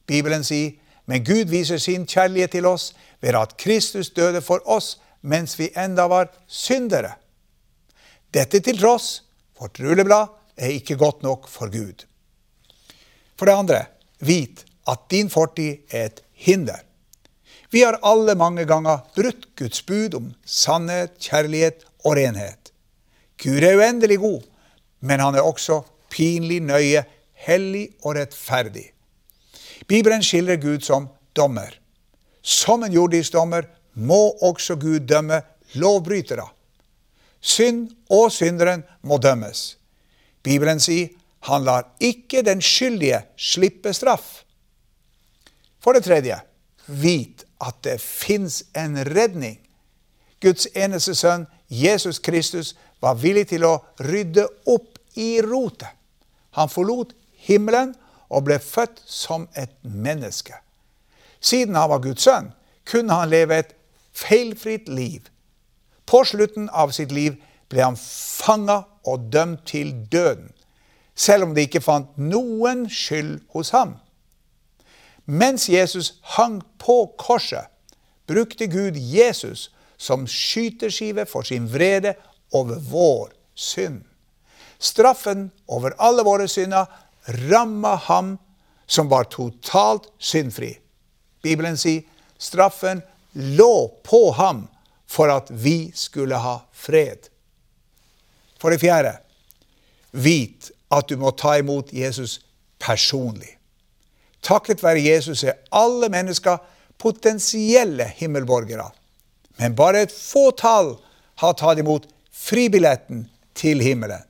Bibelen 0.09 0.45
sier, 0.45 0.77
men 1.09 1.25
Gud 1.25 1.49
viser 1.49 1.81
sin 1.81 2.05
kjærlighet 2.09 2.53
til 2.57 2.69
oss 2.69 2.93
ved 3.25 3.37
at 3.37 3.57
Kristus 3.61 4.11
døde 4.13 4.43
for 4.45 4.65
oss 4.69 4.99
mens 5.21 5.57
vi 5.59 5.71
enda 5.77 6.05
var 6.09 6.29
syndere. 6.47 7.15
Dette 8.35 8.61
til 8.61 8.77
tross, 8.81 9.23
vårt 9.57 9.81
rulleblad 9.81 10.38
er 10.59 10.75
ikke 10.77 10.99
godt 10.99 11.23
nok 11.23 11.49
for 11.49 11.71
Gud. 11.73 12.05
For 13.39 13.47
det 13.47 13.55
andre, 13.55 13.85
vit 14.21 14.65
at 14.89 15.07
din 15.11 15.31
fortid 15.31 15.85
er 15.91 16.11
et 16.11 16.23
hinder. 16.33 16.81
Vi 17.71 17.83
har 17.85 18.01
alle 18.03 18.35
mange 18.35 18.65
ganger 18.65 19.05
brutt 19.15 19.51
Guds 19.57 19.83
bud 19.83 20.15
om 20.17 20.33
sannhet, 20.45 21.19
kjærlighet 21.21 21.85
og 22.05 22.17
renhet. 22.17 22.73
Gud 23.39 23.63
er 23.63 23.77
uendelig 23.77 24.19
god, 24.19 24.43
men 25.01 25.21
han 25.21 25.35
er 25.35 25.45
også 25.45 25.83
pinlig 26.11 26.63
nøye, 26.65 27.05
hellig 27.47 27.89
og 28.03 28.17
rettferdig. 28.17 28.89
Bibelen 29.87 30.25
skildrer 30.25 30.57
Gud 30.57 30.81
som 30.81 31.09
dommer. 31.37 31.71
Som 32.43 32.83
en 32.83 32.93
jordisk 32.93 33.33
dommer 33.33 33.69
må 33.95 34.33
også 34.43 34.77
Gud 34.81 35.01
dømme 35.07 35.43
lovbrytere. 35.75 36.49
Synd 37.41 37.91
og 38.11 38.33
synderen 38.33 38.83
må 39.03 39.19
dømmes. 39.19 39.78
Bibelen 40.49 40.81
sier 40.81 41.13
han 41.47 41.65
lar 41.67 41.87
ikke 42.03 42.43
den 42.43 42.63
skyldige 42.65 43.21
slippe 43.39 43.93
straff. 43.95 44.43
For 45.79 45.95
det 45.95 46.07
tredje, 46.09 46.41
vit 46.87 47.45
at 47.63 47.79
det 47.85 48.01
fins 48.03 48.65
en 48.77 48.99
redning. 49.07 49.59
Guds 50.43 50.67
eneste 50.75 51.15
sønn, 51.15 51.47
Jesus 51.69 52.19
Kristus, 52.19 52.75
var 53.01 53.19
villig 53.21 53.49
til 53.53 53.67
å 53.67 53.77
rydde 54.03 54.49
opp 54.67 54.99
i 55.19 55.39
rotet. 55.45 55.91
Han 56.59 56.71
forlot 56.71 57.13
himmelen 57.47 57.95
og 58.29 58.47
ble 58.49 58.59
født 58.63 59.03
som 59.07 59.47
et 59.55 59.75
menneske. 59.83 60.57
Siden 61.41 61.77
han 61.79 61.91
var 61.91 62.03
Guds 62.03 62.27
sønn, 62.27 62.51
kunne 62.89 63.15
han 63.15 63.31
leve 63.31 63.61
et 63.61 63.75
feilfritt 64.17 64.89
liv. 64.89 65.29
På 66.09 66.25
slutten 66.27 66.71
av 66.73 66.91
sitt 66.97 67.13
liv 67.15 67.37
ble 67.71 67.85
han 67.85 67.99
fanga 68.01 68.83
og 69.09 69.33
dømt 69.33 69.67
til 69.67 69.95
døden, 70.13 70.51
selv 71.15 71.49
om 71.49 71.55
de 71.55 71.65
ikke 71.67 71.83
fant 71.83 72.19
noen 72.21 72.87
skyld 72.91 73.41
hos 73.55 73.73
ham. 73.75 73.97
Mens 75.27 75.69
Jesus 75.69 76.15
hang 76.37 76.61
på 76.79 77.03
korset, 77.19 77.67
brukte 78.29 78.69
Gud 78.69 78.97
Jesus 78.97 79.71
som 79.99 80.27
skyteskive 80.27 81.27
for 81.27 81.43
sin 81.43 81.67
vrede 81.73 82.15
over 82.53 82.79
vår 82.91 83.33
synd. 83.55 84.05
Straffen 84.79 85.51
over 85.67 85.97
alle 85.99 86.23
våre 86.23 86.47
synder 86.49 86.87
ramma 87.51 87.97
ham 88.09 88.37
som 88.87 89.09
var 89.11 89.29
totalt 89.33 90.09
syndfri. 90.19 90.79
Bibelen 91.43 91.77
sier 91.77 92.07
straffen 92.39 93.03
lå 93.33 93.89
på 94.05 94.31
ham 94.39 94.67
for 95.09 95.33
at 95.33 95.51
vi 95.51 95.91
skulle 95.95 96.39
ha 96.41 96.61
fred. 96.73 97.29
For 98.59 98.71
det 98.71 98.83
fjerde, 98.83 99.15
vit 100.11 100.71
at 100.91 101.09
du 101.09 101.17
må 101.21 101.31
ta 101.37 101.59
imot 101.59 101.93
Jesus 101.93 102.41
personlig. 102.83 103.55
Takket 104.43 104.83
være 104.83 105.03
Jesus 105.03 105.45
er 105.45 105.59
alle 105.75 106.09
mennesker 106.13 106.59
potensielle 106.99 108.07
himmelborgere. 108.19 108.91
Men 109.59 109.75
bare 109.79 110.07
et 110.07 110.15
fåtall 110.15 110.95
har 111.43 111.55
tatt 111.59 111.79
imot 111.83 112.07
fribilletten 112.35 113.27
til 113.59 113.83
himmelen. 113.83 114.23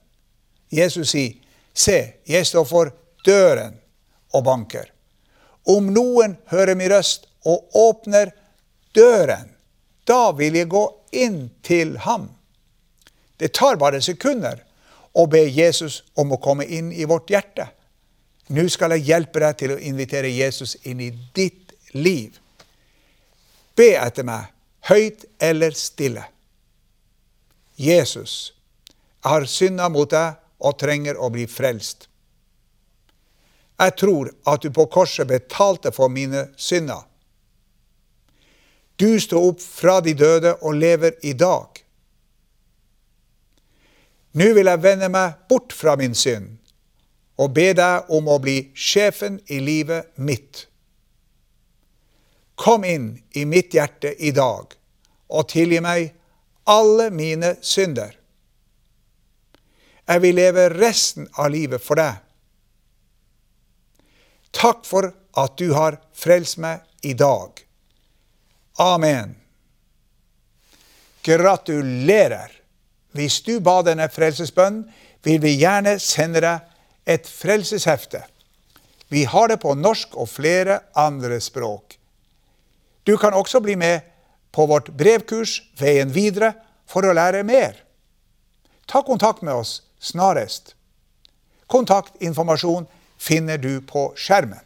Jesus 0.72 1.10
sier, 1.10 1.34
'Se, 1.74 2.14
jeg 2.26 2.46
står 2.46 2.64
for 2.64 2.92
døren 3.24 3.78
og 4.34 4.44
banker.' 4.44 4.92
Om 5.68 5.92
noen 5.92 6.36
hører 6.46 6.74
min 6.74 6.90
røst 6.90 7.26
og 7.44 7.68
åpner 7.76 8.32
døren. 8.94 9.52
Da 10.08 10.30
vil 10.32 10.54
jeg 10.54 10.68
gå 10.68 10.84
inn 11.12 11.50
til 11.62 11.98
ham. 11.98 12.38
Det 13.38 13.53
tar 13.55 13.79
bare 13.79 14.03
sekunder 14.03 14.64
å 15.14 15.27
be 15.31 15.44
Jesus 15.46 16.03
om 16.18 16.35
å 16.35 16.40
komme 16.42 16.66
inn 16.66 16.90
i 16.92 17.07
vårt 17.09 17.31
hjerte. 17.31 17.68
Nå 18.55 18.64
skal 18.72 18.96
jeg 18.96 19.09
hjelpe 19.11 19.42
deg 19.44 19.57
til 19.61 19.74
å 19.74 19.81
invitere 19.90 20.31
Jesus 20.33 20.77
inn 20.88 21.01
i 21.05 21.11
ditt 21.37 21.74
liv. 21.94 22.38
Be 23.79 23.92
etter 23.98 24.27
meg, 24.27 24.48
høyt 24.88 25.27
eller 25.38 25.77
stille. 25.77 26.24
Jesus, 27.79 28.53
jeg 29.22 29.31
har 29.31 29.46
synda 29.46 29.88
mot 29.92 30.11
deg 30.11 30.38
og 30.59 30.79
trenger 30.81 31.18
å 31.20 31.29
bli 31.31 31.46
frelst. 31.46 32.09
Jeg 33.79 33.94
tror 34.01 34.33
at 34.51 34.64
du 34.64 34.72
på 34.74 34.88
korset 34.90 35.29
betalte 35.31 35.92
for 35.94 36.11
mine 36.11 36.48
synder. 36.59 37.05
Du 38.98 39.20
står 39.22 39.53
opp 39.53 39.62
fra 39.62 40.01
de 40.03 40.16
døde 40.18 40.57
og 40.66 40.74
lever 40.74 41.14
i 41.22 41.37
dag. 41.38 41.79
Nå 44.36 44.52
vil 44.56 44.68
jeg 44.68 44.82
vende 44.84 45.08
meg 45.12 45.38
bort 45.48 45.72
fra 45.72 45.96
min 45.96 46.14
synd 46.16 46.56
og 47.38 47.54
be 47.54 47.70
deg 47.76 48.10
om 48.12 48.28
å 48.28 48.38
bli 48.42 48.72
sjefen 48.74 49.38
i 49.46 49.60
livet 49.62 50.10
mitt. 50.18 50.66
Kom 52.58 52.84
inn 52.84 53.12
i 53.38 53.44
mitt 53.46 53.74
hjerte 53.74 54.10
i 54.18 54.32
dag 54.34 54.74
og 55.28 55.48
tilgi 55.52 55.78
meg 55.84 56.10
alle 56.68 57.08
mine 57.14 57.54
synder. 57.62 58.16
Jeg 60.08 60.24
vil 60.24 60.38
leve 60.40 60.66
resten 60.72 61.28
av 61.36 61.52
livet 61.54 61.84
for 61.84 62.00
deg. 62.00 62.18
Takk 64.50 64.84
for 64.88 65.12
at 65.38 65.56
du 65.60 65.70
har 65.76 66.00
frelst 66.16 66.58
meg 66.58 66.82
i 67.06 67.14
dag. 67.14 67.60
Amen. 68.82 69.36
Gratulerer! 71.22 72.58
Hvis 73.16 73.40
du 73.47 73.59
ba 73.61 73.81
denne 73.83 74.09
frelsesbønnen, 74.12 74.85
vil 75.25 75.40
vi 75.42 75.57
gjerne 75.59 75.99
sende 76.03 76.42
deg 76.44 76.66
et 77.09 77.27
frelseshefte. 77.29 78.23
Vi 79.09 79.25
har 79.25 79.49
det 79.49 79.61
på 79.62 79.75
norsk 79.75 80.16
og 80.16 80.29
flere 80.29 80.81
andre 80.97 81.40
språk. 81.40 81.97
Du 83.09 83.16
kan 83.16 83.35
også 83.35 83.61
bli 83.64 83.77
med 83.77 84.05
på 84.53 84.66
vårt 84.66 84.90
brevkurs 84.97 85.62
Veien 85.81 86.12
videre 86.12 86.53
for 86.88 87.07
å 87.09 87.14
lære 87.16 87.44
mer. 87.49 87.81
Ta 88.88 89.03
kontakt 89.05 89.42
med 89.42 89.55
oss 89.57 89.81
snarest. 90.01 90.75
Kontaktinformasjon 91.68 92.87
finner 93.18 93.59
du 93.59 93.81
på 93.85 94.11
skjermen. 94.16 94.61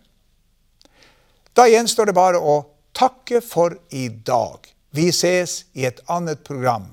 Da 1.52 1.66
gjenstår 1.68 2.10
det 2.10 2.16
bare 2.16 2.38
å 2.38 2.62
takke 2.96 3.42
for 3.44 3.76
i 3.90 4.08
dag. 4.08 4.66
Vi 4.90 5.08
ses 5.12 5.64
i 5.72 5.86
et 5.88 6.00
annet 6.10 6.44
program. 6.44 6.92